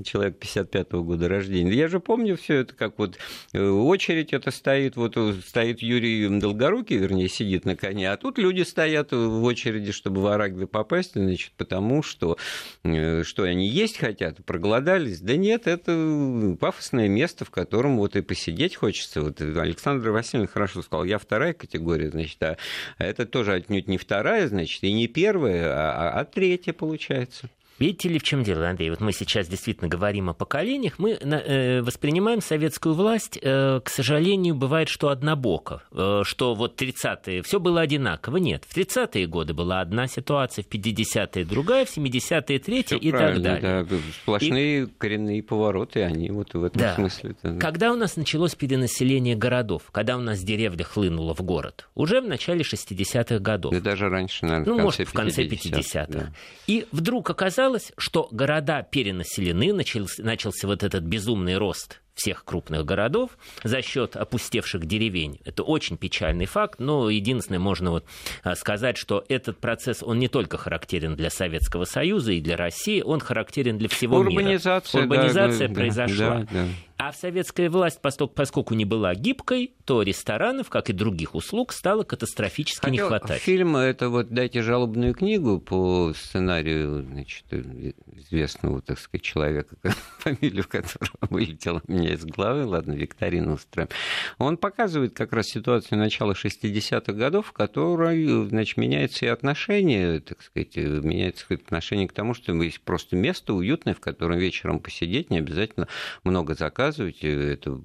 Человек 0.04 0.42
55-го 0.42 1.02
года 1.02 1.28
рождения. 1.28 1.72
Я 1.72 1.88
же 1.88 2.00
помню 2.00 2.36
все 2.36 2.56
это, 2.56 2.74
как 2.74 2.98
вот 2.98 3.18
э, 3.52 3.62
очередь 3.62 4.32
это 4.32 4.50
стоит, 4.50 4.96
вот 4.96 5.16
э, 5.16 5.34
стоит 5.46 5.82
Юрий 5.82 6.28
Долгорукий, 6.40 6.96
вернее, 6.96 7.28
сидит 7.28 7.64
на 7.64 7.76
коне, 7.76 8.10
а 8.10 8.16
тут 8.16 8.38
люди 8.38 8.62
стоят 8.62 9.12
в 9.12 9.42
очереди, 9.42 9.92
чтобы 9.92 10.20
в 10.22 10.26
Арагве 10.26 10.66
попасть, 10.66 11.12
значит, 11.14 11.52
потому 11.56 12.02
что, 12.02 12.36
э, 12.84 13.22
что 13.24 13.42
они 13.44 13.68
есть 13.68 13.98
хотят, 13.98 14.44
проголодались. 14.44 15.20
Да 15.20 15.36
нет, 15.36 15.66
это 15.66 16.56
пафосное 16.60 17.08
место, 17.08 17.44
в 17.44 17.50
котором 17.50 17.98
вот 17.98 18.16
и 18.16 18.22
посидеть 18.22 18.76
хочется. 18.76 19.22
Вот 19.22 19.40
Александр 19.40 20.10
Васильевна 20.10 20.48
хорошо 20.48 20.82
сказал, 20.82 21.04
я 21.04 21.18
вторая 21.18 21.52
категория, 21.52 22.10
значит, 22.10 22.42
а 22.42 22.56
это 22.98 23.26
тоже 23.26 23.52
отнюдь 23.52 23.88
не 23.88 23.98
вторая, 23.98 24.48
значит, 24.48 24.82
и 24.84 24.92
не 24.92 25.06
первая, 25.08 25.72
а, 25.72 25.92
а, 25.92 26.20
а 26.20 26.24
третья 26.24 26.72
получается. 26.72 27.50
Видите 27.80 28.10
ли, 28.10 28.18
в 28.18 28.22
чем 28.22 28.42
дело, 28.44 28.68
Андрей? 28.68 28.90
Вот 28.90 29.00
мы 29.00 29.10
сейчас 29.12 29.48
действительно 29.48 29.88
говорим 29.88 30.28
о 30.28 30.34
поколениях. 30.34 30.98
Мы 30.98 31.12
э, 31.12 31.80
воспринимаем 31.80 32.42
советскую 32.42 32.94
власть, 32.94 33.38
э, 33.40 33.80
к 33.82 33.88
сожалению, 33.88 34.54
бывает, 34.54 34.90
что 34.90 35.08
однобоко. 35.08 35.82
Э, 35.92 36.20
что 36.24 36.54
вот 36.54 36.80
30-е 36.80 37.42
все 37.42 37.58
было 37.58 37.80
одинаково. 37.80 38.36
Нет, 38.36 38.64
в 38.68 38.76
30-е 38.76 39.26
годы 39.26 39.54
была 39.54 39.80
одна 39.80 40.08
ситуация, 40.08 40.62
в 40.62 40.68
50-е 40.68 41.46
другая, 41.46 41.86
в 41.86 41.96
70-е 41.96 42.58
третья 42.58 42.96
и 42.96 43.10
так 43.10 43.40
далее. 43.40 43.86
Да. 43.88 43.96
Сплошные 44.22 44.82
и... 44.82 44.86
коренные 44.86 45.42
повороты, 45.42 46.02
они 46.02 46.30
вот 46.30 46.52
в 46.52 46.62
этом 46.62 46.78
да. 46.78 46.94
смысле. 46.96 47.34
Да. 47.42 47.56
Когда 47.56 47.92
у 47.92 47.96
нас 47.96 48.16
началось 48.16 48.54
перенаселение 48.54 49.36
городов, 49.36 49.84
когда 49.90 50.18
у 50.18 50.20
нас 50.20 50.40
деревня 50.40 50.84
хлынула 50.84 51.34
в 51.34 51.40
город? 51.40 51.88
Уже 51.94 52.20
в 52.20 52.28
начале 52.28 52.60
60-х 52.60 53.38
годов. 53.38 53.72
Да 53.72 53.80
даже 53.80 54.10
раньше, 54.10 54.44
наверное, 54.44 54.66
ну, 54.66 54.74
в 54.74 54.76
конце 54.76 55.02
может, 55.02 55.08
в 55.08 55.12
конце 55.14 55.44
50-х. 55.44 55.80
50-х. 55.80 56.06
Да. 56.08 56.32
И 56.66 56.86
вдруг 56.92 57.30
оказалось, 57.30 57.69
оказалось, 57.70 57.92
что 57.96 58.28
города 58.30 58.82
перенаселены, 58.82 59.72
начался, 59.72 60.22
начался 60.22 60.66
вот 60.66 60.82
этот 60.82 61.04
безумный 61.04 61.56
рост 61.56 62.00
всех 62.14 62.44
крупных 62.44 62.84
городов 62.84 63.30
за 63.64 63.80
счет 63.80 64.14
опустевших 64.16 64.84
деревень. 64.84 65.40
Это 65.44 65.62
очень 65.62 65.96
печальный 65.96 66.44
факт, 66.44 66.78
но 66.78 67.08
единственное, 67.08 67.60
можно 67.60 67.92
вот 67.92 68.04
а, 68.42 68.54
сказать, 68.56 68.98
что 68.98 69.24
этот 69.28 69.58
процесс, 69.58 70.02
он 70.02 70.18
не 70.18 70.28
только 70.28 70.58
характерен 70.58 71.16
для 71.16 71.30
Советского 71.30 71.84
Союза 71.84 72.32
и 72.32 72.40
для 72.40 72.56
России, 72.56 73.00
он 73.00 73.20
характерен 73.20 73.78
для 73.78 73.88
всего 73.88 74.18
Урбанизация, 74.18 75.02
мира. 75.02 75.12
Урбанизация 75.12 75.68
да, 75.68 75.74
произошла. 75.74 76.38
Да, 76.40 76.48
да. 76.50 76.66
А 77.00 77.12
советская 77.14 77.70
власть, 77.70 78.00
поскольку 78.02 78.74
не 78.74 78.84
была 78.84 79.14
гибкой, 79.14 79.72
то 79.86 80.02
ресторанов, 80.02 80.68
как 80.68 80.90
и 80.90 80.92
других 80.92 81.34
услуг, 81.34 81.72
стало 81.72 82.04
катастрофически 82.04 82.84
Хотел, 82.84 82.92
не 82.92 83.08
хватать. 83.08 83.40
Фильм 83.40 83.76
это 83.76 84.10
вот 84.10 84.28
«Дайте 84.28 84.60
жалобную 84.60 85.14
книгу» 85.14 85.60
по 85.60 86.12
сценарию 86.14 87.02
значит, 87.02 87.46
известного, 87.50 88.82
так 88.82 88.98
сказать, 88.98 89.22
человека, 89.22 89.76
фамилию 90.18 90.64
которого 90.68 91.16
вылетела 91.30 91.80
у 91.88 91.92
меня 91.92 92.12
из 92.12 92.24
головы, 92.26 92.66
ладно, 92.66 92.92
викторину 92.92 93.54
устроим. 93.54 93.88
Он 94.36 94.58
показывает 94.58 95.14
как 95.14 95.32
раз 95.32 95.46
ситуацию 95.46 95.98
начала 95.98 96.32
60-х 96.32 97.12
годов, 97.14 97.46
в 97.46 97.52
которой 97.52 98.46
значит, 98.48 98.76
меняется 98.76 99.24
и 99.24 99.28
отношение, 99.28 100.20
так 100.20 100.42
сказать, 100.42 100.76
меняется 100.76 101.46
отношение 101.48 102.08
к 102.08 102.12
тому, 102.12 102.34
что 102.34 102.52
есть 102.62 102.82
просто 102.82 103.16
место 103.16 103.54
уютное, 103.54 103.94
в 103.94 104.00
котором 104.00 104.38
вечером 104.38 104.80
посидеть, 104.80 105.30
не 105.30 105.38
обязательно 105.38 105.88
много 106.24 106.54
заказывать, 106.90 107.22
это 107.22 107.78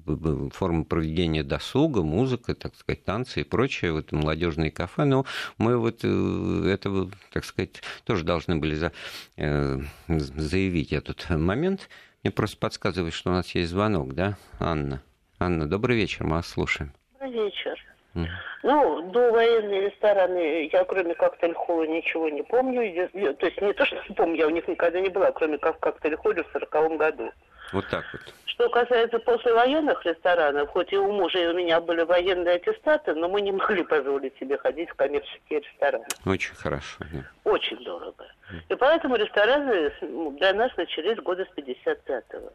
форма 0.52 0.84
проведения 0.84 1.42
досуга, 1.42 2.02
музыка, 2.02 2.54
так 2.54 2.74
сказать, 2.74 3.04
танцы 3.04 3.40
и 3.40 3.44
прочее, 3.44 3.92
вот 3.92 4.12
молодежные 4.12 4.70
кафе, 4.70 5.04
но 5.04 5.24
мы 5.58 5.76
вот 5.78 6.00
э, 6.02 6.70
это, 6.72 7.08
так 7.32 7.44
сказать, 7.44 7.82
тоже 8.04 8.24
должны 8.24 8.56
были 8.56 8.74
за, 8.74 8.92
э, 9.36 9.78
заявить 10.08 10.92
этот 10.92 11.28
момент. 11.30 11.88
Мне 12.22 12.32
просто 12.32 12.58
подсказывает, 12.58 13.14
что 13.14 13.30
у 13.30 13.34
нас 13.34 13.54
есть 13.54 13.70
звонок, 13.70 14.14
да, 14.14 14.36
Анна? 14.58 15.02
Анна, 15.38 15.68
добрый 15.68 15.96
вечер, 15.96 16.24
мы 16.24 16.36
вас 16.36 16.48
слушаем. 16.48 16.92
Добрый 17.20 17.44
вечер. 17.44 17.78
Mm. 18.14 18.26
Ну, 18.62 19.10
до 19.12 19.30
военные 19.30 19.90
рестораны 19.90 20.70
я 20.72 20.84
кроме 20.84 21.14
коктейль 21.14 21.52
холла 21.52 21.86
ничего 21.86 22.30
не 22.30 22.42
помню. 22.42 23.10
То 23.12 23.46
есть 23.46 23.60
не 23.60 23.72
то, 23.74 23.84
что 23.84 23.96
не 24.08 24.14
помню, 24.14 24.36
я 24.36 24.46
у 24.46 24.50
них 24.50 24.66
никогда 24.66 25.00
не 25.00 25.10
была, 25.10 25.30
кроме 25.32 25.58
как 25.58 25.76
в 25.76 25.80
коктейль 25.80 26.16
холле 26.16 26.42
в 26.42 26.52
сороковом 26.52 26.96
году. 26.96 27.30
Вот 27.72 27.86
так 27.88 28.04
вот. 28.12 28.22
Что 28.46 28.70
касается 28.70 29.18
послевоенных 29.18 30.04
ресторанов, 30.06 30.70
хоть 30.70 30.92
и 30.92 30.96
у 30.96 31.12
мужа 31.12 31.38
и 31.38 31.46
у 31.46 31.54
меня 31.54 31.80
были 31.80 32.02
военные 32.02 32.54
аттестаты, 32.54 33.14
но 33.14 33.28
мы 33.28 33.42
не 33.42 33.52
могли 33.52 33.82
позволить 33.84 34.36
себе 34.38 34.56
ходить 34.56 34.88
в 34.88 34.94
коммерческие 34.94 35.60
рестораны. 35.60 36.06
Очень 36.24 36.54
хорошо. 36.54 37.04
Да. 37.12 37.50
Очень 37.50 37.84
дорого. 37.84 38.24
И 38.68 38.74
поэтому 38.74 39.16
рестораны 39.16 39.92
ну, 40.00 40.30
для 40.38 40.54
нас 40.54 40.74
начались 40.76 41.18
года 41.18 41.44
с 41.44 41.58
55-го. 41.58 42.52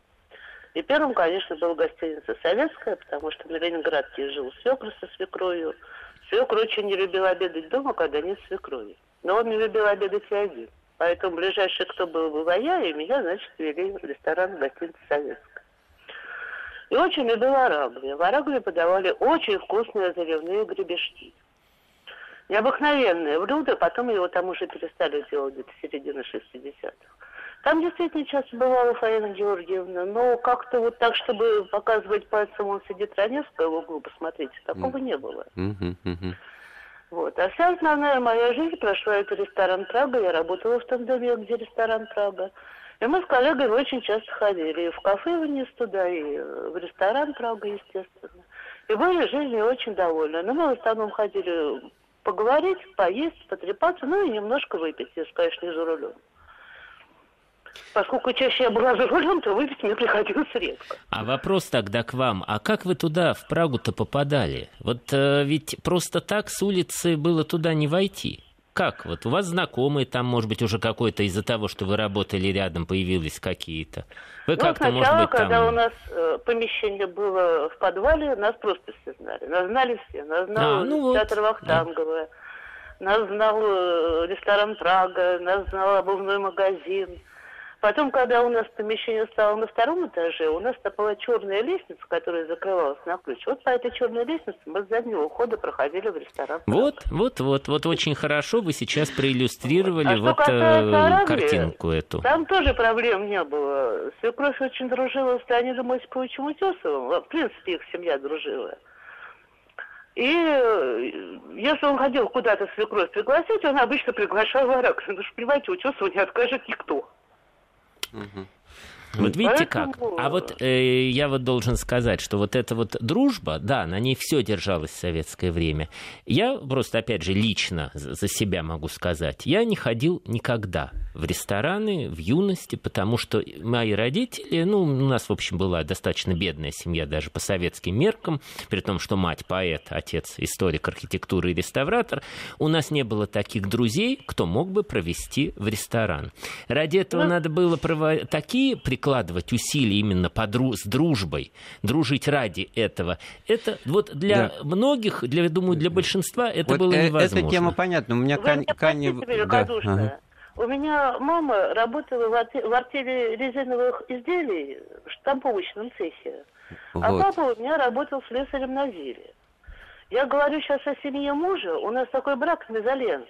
И 0.74 0.82
первым, 0.82 1.14
конечно, 1.14 1.56
была 1.58 1.76
гостиница 1.76 2.36
«Советская», 2.42 2.96
потому 2.96 3.30
что 3.32 3.48
на 3.52 3.58
Ленинградке 3.58 4.32
жил 4.32 4.52
свекр 4.62 4.94
со 5.02 5.08
свекровью. 5.16 5.76
Свекр 6.30 6.56
очень 6.56 6.86
не 6.86 6.96
любил 6.96 7.26
обедать 7.26 7.70
дома, 7.70 7.94
когда 7.94 8.22
нет 8.22 8.40
свекрови. 8.48 8.96
Но 9.24 9.36
он 9.36 9.50
не 9.50 9.58
любил 9.58 9.86
обедать 9.86 10.24
и 10.30 10.36
один. 10.36 10.70
Поэтому 11.02 11.38
ближайший, 11.38 11.88
кто 11.88 12.06
был 12.06 12.30
бы 12.30 12.44
воя, 12.44 12.80
и 12.84 12.94
меня, 12.94 13.24
значит, 13.24 13.50
вели 13.58 13.92
в 13.92 14.04
ресторан 14.04 14.60
гостиницы 14.60 15.00
«Советская». 15.10 15.64
И 16.92 16.96
очень 16.96 17.28
любил 17.28 17.56
арагви. 17.56 18.14
В 18.14 18.22
арагви 18.22 18.60
подавали 18.60 19.12
очень 19.20 19.58
вкусные 19.58 20.14
заливные 20.14 20.64
гребешки. 20.64 21.34
Необыкновенное 22.50 23.40
блюдо, 23.40 23.76
потом 23.78 24.10
его 24.12 24.28
там 24.28 24.50
уже 24.50 24.68
перестали 24.68 25.26
делать 25.32 25.56
где-то 25.56 25.72
середины 25.82 26.20
60-х. 26.20 26.94
Там 27.64 27.82
действительно 27.82 28.26
часто 28.26 28.56
бывала 28.56 28.94
Фаина 28.94 29.30
Георгиевна, 29.30 30.06
но 30.06 30.38
как-то 30.38 30.82
вот 30.82 31.00
так, 31.00 31.16
чтобы 31.16 31.68
показывать 31.72 32.28
пальцем, 32.28 32.68
он 32.68 32.80
сидит 32.88 33.12
Раневская 33.18 33.66
в 33.66 33.74
углу, 33.74 34.02
посмотрите, 34.02 34.54
такого 34.68 34.98
mm. 34.98 35.02
не 35.02 35.18
было. 35.18 35.48
Mm-hmm, 35.56 35.96
mm-hmm. 36.06 36.34
Вот. 37.12 37.38
А 37.38 37.50
вся 37.50 37.70
основная 37.70 38.22
моя 38.22 38.54
жизнь 38.54 38.78
прошла 38.78 39.18
это 39.18 39.36
ресторан 39.36 39.86
Прага. 39.86 40.20
Я 40.20 40.32
работала 40.32 40.80
в 40.80 40.86
том 40.86 41.06
доме, 41.06 41.36
где 41.36 41.58
ресторан 41.58 42.08
Прага. 42.14 42.52
И 43.02 43.06
мы 43.06 43.22
с 43.22 43.26
коллегой 43.26 43.68
очень 43.68 44.02
часто 44.02 44.32
ходили 44.32 44.88
и 44.88 44.92
в 44.92 45.00
кафе 45.02 45.38
вниз 45.40 45.68
туда, 45.76 46.08
и 46.08 46.40
в 46.40 46.78
ресторан 46.78 47.34
Прага, 47.34 47.68
естественно. 47.68 48.44
И 48.88 48.96
были 48.96 49.28
жизнью 49.28 49.66
очень 49.66 49.94
довольны. 49.94 50.42
Но 50.42 50.54
мы 50.54 50.74
в 50.74 50.80
основном 50.80 51.12
ходили 51.12 51.82
поговорить, 52.24 52.80
поесть, 52.96 53.48
потрепаться, 53.50 54.06
ну 54.06 54.26
и 54.26 54.30
немножко 54.30 54.78
выпить, 54.78 55.10
если, 55.16 55.34
конечно, 55.34 55.66
не 55.66 55.74
за 55.74 55.84
рулем. 55.84 56.14
Поскольку 57.94 58.32
чаще 58.34 58.64
я 58.64 58.70
была 58.70 58.96
за 58.96 59.08
рулем, 59.08 59.42
то 59.42 59.54
выпить 59.54 59.82
мне 59.84 59.96
приходилось 59.96 60.48
редко. 60.54 60.98
А 61.10 61.24
вопрос 61.24 61.66
тогда 61.66 62.04
к 62.04 62.14
вам. 62.14 62.44
А 62.48 62.60
как 62.60 62.86
вы 62.86 62.96
туда, 62.96 63.34
в 63.34 63.48
Прагу-то 63.48 63.92
попадали? 63.92 64.70
Вот 64.80 65.12
э, 65.12 65.44
ведь 65.44 65.76
просто 65.84 66.22
так 66.22 66.50
с 66.50 66.62
улицы 66.62 67.18
было 67.18 67.44
туда 67.44 67.74
не 67.74 67.88
войти. 67.88 68.44
Как? 68.74 69.06
Вот 69.06 69.26
у 69.26 69.30
вас 69.30 69.48
знакомые 69.48 70.06
там, 70.06 70.26
может 70.26 70.50
быть, 70.50 70.62
уже 70.62 70.80
какой-то 70.80 71.24
из-за 71.24 71.44
того, 71.44 71.68
что 71.68 71.84
вы 71.84 71.98
работали 71.98 72.48
рядом, 72.48 72.86
появились 72.86 73.40
какие-то. 73.40 74.06
Вы 74.48 74.56
ну, 74.56 74.62
как-то, 74.62 74.86
сначала, 74.86 74.94
может 74.94 75.22
быть, 75.22 75.32
там... 75.32 75.40
когда 75.40 75.68
у 75.68 75.72
нас 75.72 75.92
э, 76.10 76.38
помещение 76.46 77.08
было 77.08 77.70
в 77.70 77.78
подвале, 77.80 78.36
нас 78.38 78.56
просто 78.62 78.94
все 79.02 79.14
знали. 79.20 79.46
Нас 79.48 79.68
знали 79.68 80.00
все. 80.08 80.24
Нас 80.24 80.46
знал 80.46 80.82
а, 80.82 80.84
ну 80.86 81.14
театр 81.14 81.42
вот. 81.42 81.48
Вахтангова, 81.48 82.28
да. 83.00 83.06
нас 83.06 83.28
знал 83.28 83.62
э, 83.62 84.28
ресторан 84.28 84.76
Прага, 84.78 85.40
нас 85.40 85.68
знал 85.70 85.98
обувной 85.98 86.38
магазин. 86.38 87.20
Потом, 87.82 88.12
когда 88.12 88.44
у 88.44 88.50
нас 88.50 88.68
помещение 88.78 89.26
стало 89.34 89.56
на 89.56 89.66
втором 89.66 90.06
этаже, 90.06 90.48
у 90.50 90.60
нас 90.60 90.76
там 90.84 90.94
была 90.96 91.16
черная 91.16 91.64
лестница, 91.64 92.00
которая 92.08 92.46
закрывалась 92.46 93.00
на 93.08 93.18
ключ. 93.18 93.44
Вот 93.48 93.64
по 93.64 93.70
этой 93.70 93.90
черной 93.92 94.24
лестнице 94.24 94.60
мы 94.68 94.84
с 94.84 94.88
заднего 94.88 95.28
хода 95.28 95.58
проходили 95.58 96.08
в 96.10 96.16
ресторан. 96.16 96.62
Вот, 96.68 97.04
вот, 97.10 97.40
вот, 97.40 97.68
вот 97.68 97.86
очень 97.88 98.14
хорошо 98.14 98.62
вы 98.62 98.74
сейчас 98.74 99.10
проиллюстрировали 99.10 100.20
вот, 100.20 100.40
а 100.48 100.52
вот 100.52 101.24
э, 101.24 101.26
картинку 101.26 101.90
эту. 101.90 102.22
Там 102.22 102.46
тоже 102.46 102.76
проблем 102.76 103.28
не 103.28 103.44
было. 103.44 104.12
Свекровь 104.20 104.62
очень 104.62 104.88
дружила 104.88 105.40
с 105.40 105.50
Леонидом 105.50 105.92
Осиповичем 105.92 106.46
Утесовым. 106.46 107.20
В 107.24 107.28
принципе, 107.30 107.74
их 107.74 107.82
семья 107.92 108.20
дружила. 108.20 108.78
И 110.14 110.36
э, 110.36 111.12
если 111.56 111.86
он 111.88 111.98
хотел 111.98 112.30
куда-то 112.30 112.70
свекровь 112.76 113.10
пригласить, 113.10 113.66
он 113.66 113.80
обычно 113.80 114.14
приглашал 114.14 114.68
в 114.68 114.70
Арак. 114.70 114.98
Потому 114.98 115.24
что, 115.24 115.36
понимаете, 115.36 115.72
Утесову 115.72 116.12
не 116.12 116.20
откажет 116.20 116.68
никто. 116.68 117.10
Угу. 118.14 118.48
Вот 119.16 119.36
видите 119.36 119.66
как? 119.66 119.98
А 120.18 120.30
вот 120.30 120.62
э, 120.62 121.10
я 121.10 121.28
вот 121.28 121.44
должен 121.44 121.76
сказать, 121.76 122.22
что 122.22 122.38
вот 122.38 122.56
эта 122.56 122.76
вот 122.76 122.96
дружба, 123.00 123.60
да, 123.60 123.86
на 123.86 124.00
ней 124.00 124.16
все 124.18 124.44
держалось 124.44 124.92
в 124.92 125.00
советское 125.00 125.52
время. 125.52 125.90
Я 126.26 126.58
просто, 126.58 127.00
опять 127.00 127.24
же, 127.24 127.34
лично 127.34 127.92
за 127.94 128.28
себя 128.28 128.64
могу 128.64 128.88
сказать, 128.88 129.46
я 129.46 129.64
не 129.64 129.76
ходил 129.76 130.22
никогда 130.26 130.92
в 131.14 131.26
рестораны 131.26 132.10
в 132.10 132.18
юности, 132.18 132.76
потому 132.76 133.18
что 133.18 133.44
мои 133.62 133.92
родители, 133.92 134.64
ну, 134.64 134.82
у 134.82 134.86
нас, 134.86 135.28
в 135.28 135.34
общем, 135.34 135.58
была 135.58 135.84
достаточно 135.84 136.34
бедная 136.34 136.72
семья 136.72 137.06
даже 137.06 137.30
по 137.30 137.40
советским 137.40 137.98
меркам, 137.98 138.42
при 138.70 138.80
том, 138.80 139.00
что 139.00 139.18
мать 139.18 139.46
поэт, 139.46 139.88
отец 139.90 140.36
историк 140.38 140.88
архитектуры 140.88 141.52
и 141.52 141.54
реставратор, 141.54 142.22
у 142.60 142.68
нас 142.68 142.92
не 142.92 143.04
было 143.04 143.28
таких 143.28 143.68
друзей, 143.68 144.20
кто 144.26 144.46
мог 144.46 144.72
бы 144.72 144.84
провести 144.84 145.54
в 145.58 145.68
ресторан. 145.68 146.32
Ради 146.68 146.98
этого 146.98 147.24
ну... 147.24 147.30
надо 147.30 147.50
было 147.50 147.76
прово... 147.76 148.26
такие 148.26 148.78
прикладывать 149.02 149.52
усилия 149.52 150.00
именно 150.00 150.30
по 150.30 150.46
дру... 150.46 150.74
с 150.74 150.86
дружбой, 150.86 151.52
дружить 151.82 152.28
ради 152.28 152.70
этого. 152.76 153.18
Это 153.48 153.80
вот 153.86 154.12
для 154.14 154.50
да. 154.50 154.52
многих, 154.64 155.24
для, 155.24 155.50
думаю, 155.50 155.76
для 155.76 155.90
большинства 155.90 156.50
это 156.50 156.70
вот 156.70 156.80
было 156.80 156.94
э, 156.94 157.08
невозможно. 157.08 157.40
Эта 157.40 157.50
тема 157.50 157.72
понятна. 157.72 158.16
У 158.16 158.20
меня 158.20 158.38
Кань... 158.38 158.64
Кань... 158.66 159.22
Да. 159.26 159.68
Ага. 159.84 160.20
У 160.56 160.68
меня 160.68 161.18
мама 161.20 161.74
работала 161.74 162.30
в, 162.30 162.34
арте... 162.34 162.62
в 162.62 162.72
артели 162.72 163.36
резиновых 163.38 164.04
изделий 164.08 164.78
в 165.06 165.12
штамповочном 165.12 165.90
цехе. 165.98 166.44
А 166.94 167.12
вот. 167.12 167.22
А 167.22 167.24
папа 167.24 167.54
у 167.54 167.60
меня 167.60 167.78
работал 167.78 168.22
слесарем 168.28 168.74
на 168.76 168.88
Зире. 168.92 169.34
Я 170.12 170.26
говорю 170.26 170.62
сейчас 170.62 170.82
о 170.86 170.94
семье 171.02 171.34
мужа. 171.34 171.76
У 171.76 171.90
нас 171.90 172.08
такой 172.12 172.36
брак 172.36 172.70
мезальянс. 172.70 173.26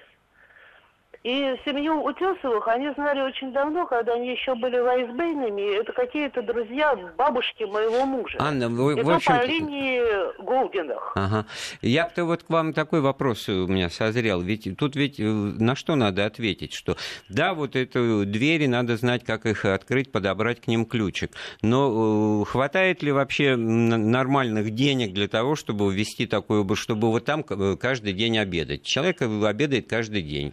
И 1.24 1.56
семью 1.66 2.04
Утесовых 2.04 2.68
они 2.68 2.92
знали 2.96 3.22
очень 3.22 3.52
давно, 3.54 3.86
когда 3.86 4.14
они 4.14 4.32
еще 4.32 4.56
были 4.56 4.80
вайсбейнами. 4.80 5.80
Это 5.80 5.94
какие-то 5.94 6.42
друзья 6.42 6.96
бабушки 7.16 7.64
моего 7.64 8.06
мужа. 8.06 8.38
Анна, 8.40 8.70
вы, 8.70 8.94
Это 8.94 9.04
в 9.04 9.10
общем... 9.12 9.38
по 9.38 9.46
линии 9.46 10.02
Голдинах. 10.42 11.12
Ага. 11.16 11.46
Я-то 11.84 12.26
вот 12.26 12.42
к 12.42 12.50
вам 12.50 12.74
такой 12.74 13.02
вопрос 13.02 13.48
у 13.50 13.68
меня 13.68 13.90
созрел. 13.90 14.42
Ведь 14.42 14.68
тут 14.78 14.96
ведь 14.96 15.20
э, 15.20 15.24
на 15.24 15.76
что 15.76 15.96
надо 15.96 16.26
ответить? 16.26 16.74
Что 16.74 16.98
да, 17.30 17.54
вот 17.54 17.76
эту 17.76 18.26
двери 18.26 18.66
надо 18.66 18.98
знать, 18.98 19.24
как 19.24 19.46
их 19.46 19.66
открыть, 19.66 20.12
подобрать 20.12 20.60
к 20.60 20.68
ним 20.68 20.86
ключик. 20.86 21.34
Но 21.62 22.42
э, 22.42 22.46
хватает 22.50 23.04
ли 23.04 23.12
вообще 23.12 23.56
нормальных 23.56 24.72
денег 24.72 25.14
для 25.14 25.28
того, 25.28 25.56
чтобы 25.56 25.94
ввести 25.94 26.26
такое, 26.26 26.66
чтобы 26.74 27.12
вот 27.12 27.26
там 27.26 27.46
э, 27.48 27.78
каждый 27.80 28.14
день 28.14 28.40
обедать? 28.40 28.82
Человек 28.82 29.22
обедает 29.22 29.88
каждый 29.88 30.24
день 30.24 30.52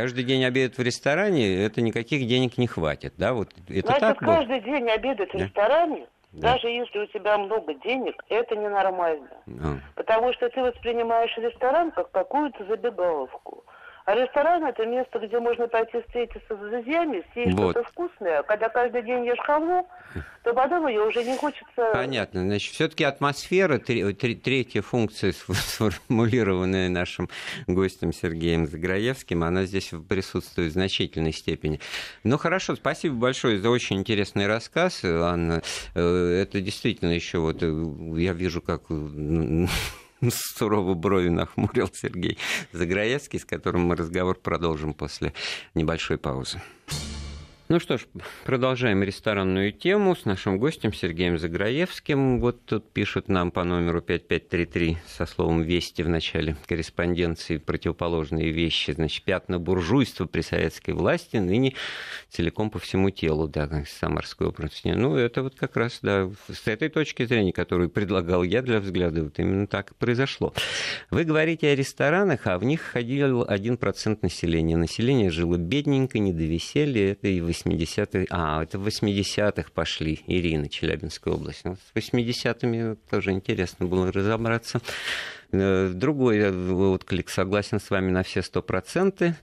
каждый 0.00 0.24
день 0.24 0.44
обедать 0.44 0.78
в 0.78 0.82
ресторане, 0.82 1.64
это 1.64 1.80
никаких 1.80 2.26
денег 2.26 2.58
не 2.58 2.66
хватит, 2.66 3.14
да? 3.16 3.32
Вот 3.32 3.48
это 3.68 3.86
Значит, 3.86 4.00
так 4.00 4.18
каждый 4.18 4.60
день 4.60 4.88
обедать 4.88 5.30
да? 5.32 5.38
в 5.38 5.42
ресторане, 5.42 6.06
да. 6.32 6.52
даже 6.52 6.68
если 6.68 6.98
у 7.00 7.06
тебя 7.06 7.36
много 7.38 7.74
денег, 7.74 8.22
это 8.28 8.54
ненормально. 8.56 9.28
А. 9.46 9.78
Потому 9.94 10.32
что 10.34 10.48
ты 10.50 10.60
воспринимаешь 10.60 11.36
ресторан 11.36 11.90
как 11.90 12.10
какую-то 12.10 12.64
забегаловку. 12.66 13.64
А 14.08 14.14
ресторан 14.14 14.64
это 14.64 14.86
место, 14.86 15.18
где 15.18 15.38
можно 15.38 15.68
пойти 15.68 16.00
встретиться 16.00 16.56
с 16.56 16.58
друзьями, 16.58 17.22
съесть 17.34 17.52
вот. 17.58 17.72
что-то 17.72 17.86
вкусное. 17.90 18.42
Когда 18.44 18.70
каждый 18.70 19.02
день 19.02 19.26
ешь 19.26 19.38
халву, 19.44 19.86
то 20.44 20.54
потом 20.54 20.88
ее 20.88 21.02
уже 21.02 21.22
не 21.22 21.36
хочется... 21.36 21.90
Понятно. 21.92 22.40
Значит, 22.40 22.72
все-таки 22.72 23.04
атмосфера, 23.04 23.76
три, 23.76 24.14
три, 24.14 24.34
третья 24.34 24.80
функция, 24.80 25.32
сформулированная 25.32 26.88
нашим 26.88 27.28
гостем 27.66 28.14
Сергеем 28.14 28.66
Заграевским, 28.66 29.44
она 29.44 29.66
здесь 29.66 29.90
присутствует 30.08 30.70
в 30.70 30.72
значительной 30.72 31.34
степени. 31.34 31.78
Ну 32.24 32.38
хорошо, 32.38 32.76
спасибо 32.76 33.14
большое 33.14 33.58
за 33.58 33.68
очень 33.68 33.98
интересный 33.98 34.46
рассказ, 34.46 35.04
Анна. 35.04 35.60
Э, 35.94 36.40
это 36.42 36.62
действительно 36.62 37.10
еще 37.10 37.40
вот 37.40 37.58
э, 37.60 37.66
я 38.16 38.32
вижу, 38.32 38.62
как 38.62 38.84
сурово 40.30 40.94
брови 40.94 41.28
нахмурил 41.28 41.90
Сергей 41.92 42.38
Заграевский, 42.72 43.38
с 43.38 43.44
которым 43.44 43.82
мы 43.82 43.96
разговор 43.96 44.38
продолжим 44.38 44.94
после 44.94 45.32
небольшой 45.74 46.18
паузы. 46.18 46.60
Ну 47.70 47.80
что 47.80 47.98
ж, 47.98 48.06
продолжаем 48.46 49.02
ресторанную 49.02 49.72
тему 49.72 50.16
с 50.16 50.24
нашим 50.24 50.58
гостем 50.58 50.94
Сергеем 50.94 51.36
Заграевским. 51.36 52.40
Вот 52.40 52.64
тут 52.64 52.90
пишут 52.94 53.28
нам 53.28 53.50
по 53.50 53.62
номеру 53.62 54.00
5533 54.00 54.96
со 55.06 55.26
словом 55.26 55.60
«вести» 55.60 56.00
в 56.00 56.08
начале 56.08 56.56
корреспонденции 56.66 57.58
противоположные 57.58 58.52
вещи. 58.52 58.92
Значит, 58.92 59.22
пятна 59.22 59.58
буржуйства 59.58 60.24
при 60.24 60.40
советской 60.40 60.92
власти 60.92 61.36
ныне 61.36 61.74
целиком 62.30 62.70
по 62.70 62.78
всему 62.78 63.10
телу, 63.10 63.46
да, 63.48 63.66
как 63.66 63.86
Самарской 63.86 64.46
области. 64.46 64.88
Ну, 64.88 65.16
это 65.16 65.42
вот 65.42 65.54
как 65.54 65.76
раз, 65.76 65.98
да, 66.00 66.30
с 66.50 66.66
этой 66.68 66.88
точки 66.88 67.26
зрения, 67.26 67.52
которую 67.52 67.90
предлагал 67.90 68.44
я 68.44 68.62
для 68.62 68.80
взгляда, 68.80 69.24
вот 69.24 69.38
именно 69.38 69.66
так 69.66 69.90
и 69.90 69.94
произошло. 69.94 70.54
Вы 71.10 71.24
говорите 71.24 71.68
о 71.68 71.74
ресторанах, 71.74 72.46
а 72.46 72.58
в 72.58 72.64
них 72.64 72.80
ходил 72.80 73.42
1% 73.42 74.20
населения. 74.22 74.78
Население 74.78 75.30
жило 75.30 75.58
бедненько, 75.58 76.18
не 76.18 76.32
до 76.32 76.44
веселья, 76.44 77.12
это 77.12 77.28
и 77.28 77.42
80-х, 77.64 78.26
а, 78.30 78.62
это 78.62 78.78
в 78.78 78.86
80-х 78.86 79.70
пошли, 79.74 80.20
Ирина, 80.26 80.68
Челябинская 80.68 81.34
область. 81.34 81.64
Ну, 81.64 81.76
с 81.76 81.96
80-ми 81.96 82.96
тоже 83.10 83.32
интересно 83.32 83.86
было 83.86 84.12
разобраться. 84.12 84.80
Э, 85.52 85.90
другой 85.94 86.50
отклик, 86.50 87.30
согласен 87.30 87.80
с 87.80 87.90
вами 87.90 88.10
на 88.10 88.22
все 88.22 88.42
сто 88.42 88.62
проценты 88.62 89.34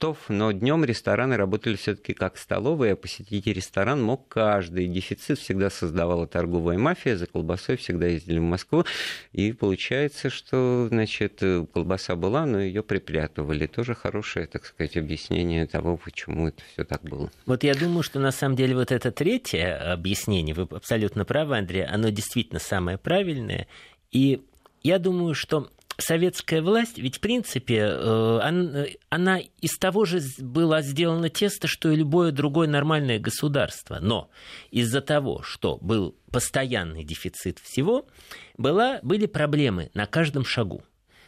готов, 0.00 0.16
но 0.28 0.50
днем 0.50 0.82
рестораны 0.84 1.36
работали 1.36 1.76
все-таки 1.76 2.14
как 2.14 2.38
столовые, 2.38 2.94
а 2.94 2.96
посетить 2.96 3.46
ресторан 3.46 4.02
мог 4.02 4.28
каждый. 4.28 4.86
Дефицит 4.86 5.38
всегда 5.38 5.68
создавала 5.68 6.26
торговая 6.26 6.78
мафия, 6.78 7.16
за 7.16 7.26
колбасой 7.26 7.76
всегда 7.76 8.06
ездили 8.06 8.38
в 8.38 8.42
Москву, 8.42 8.86
и 9.32 9.52
получается, 9.52 10.30
что, 10.30 10.86
значит, 10.88 11.42
колбаса 11.74 12.16
была, 12.16 12.46
но 12.46 12.60
ее 12.60 12.82
припрятывали. 12.82 13.66
Тоже 13.66 13.94
хорошее, 13.94 14.46
так 14.46 14.64
сказать, 14.64 14.96
объяснение 14.96 15.66
того, 15.66 15.98
почему 15.98 16.48
это 16.48 16.62
все 16.72 16.84
так 16.84 17.02
было. 17.02 17.30
Вот 17.44 17.62
я 17.62 17.74
думаю, 17.74 18.02
что 18.02 18.20
на 18.20 18.32
самом 18.32 18.56
деле 18.56 18.74
вот 18.74 18.92
это 18.92 19.12
третье 19.12 19.92
объяснение, 19.92 20.54
вы 20.54 20.62
абсолютно 20.74 21.26
правы, 21.26 21.58
Андрей, 21.58 21.84
оно 21.84 22.08
действительно 22.08 22.58
самое 22.58 22.96
правильное. 22.96 23.66
И 24.12 24.40
я 24.82 24.98
думаю, 24.98 25.34
что 25.34 25.70
советская 26.00 26.62
власть, 26.62 26.98
ведь 26.98 27.16
в 27.16 27.20
принципе 27.20 27.78
э, 27.78 28.86
она 29.08 29.38
из 29.60 29.78
того 29.78 30.04
же 30.04 30.20
было 30.38 30.82
сделано 30.82 31.28
тесто, 31.28 31.66
что 31.68 31.90
и 31.90 31.96
любое 31.96 32.32
другое 32.32 32.68
нормальное 32.68 33.18
государство. 33.18 33.98
Но 34.00 34.30
из-за 34.70 35.00
того, 35.00 35.42
что 35.42 35.78
был 35.80 36.16
постоянный 36.30 37.04
дефицит 37.04 37.58
всего, 37.58 38.06
была, 38.56 39.00
были 39.02 39.26
проблемы 39.26 39.90
на 39.94 40.06
каждом 40.06 40.44
шагу. 40.44 40.82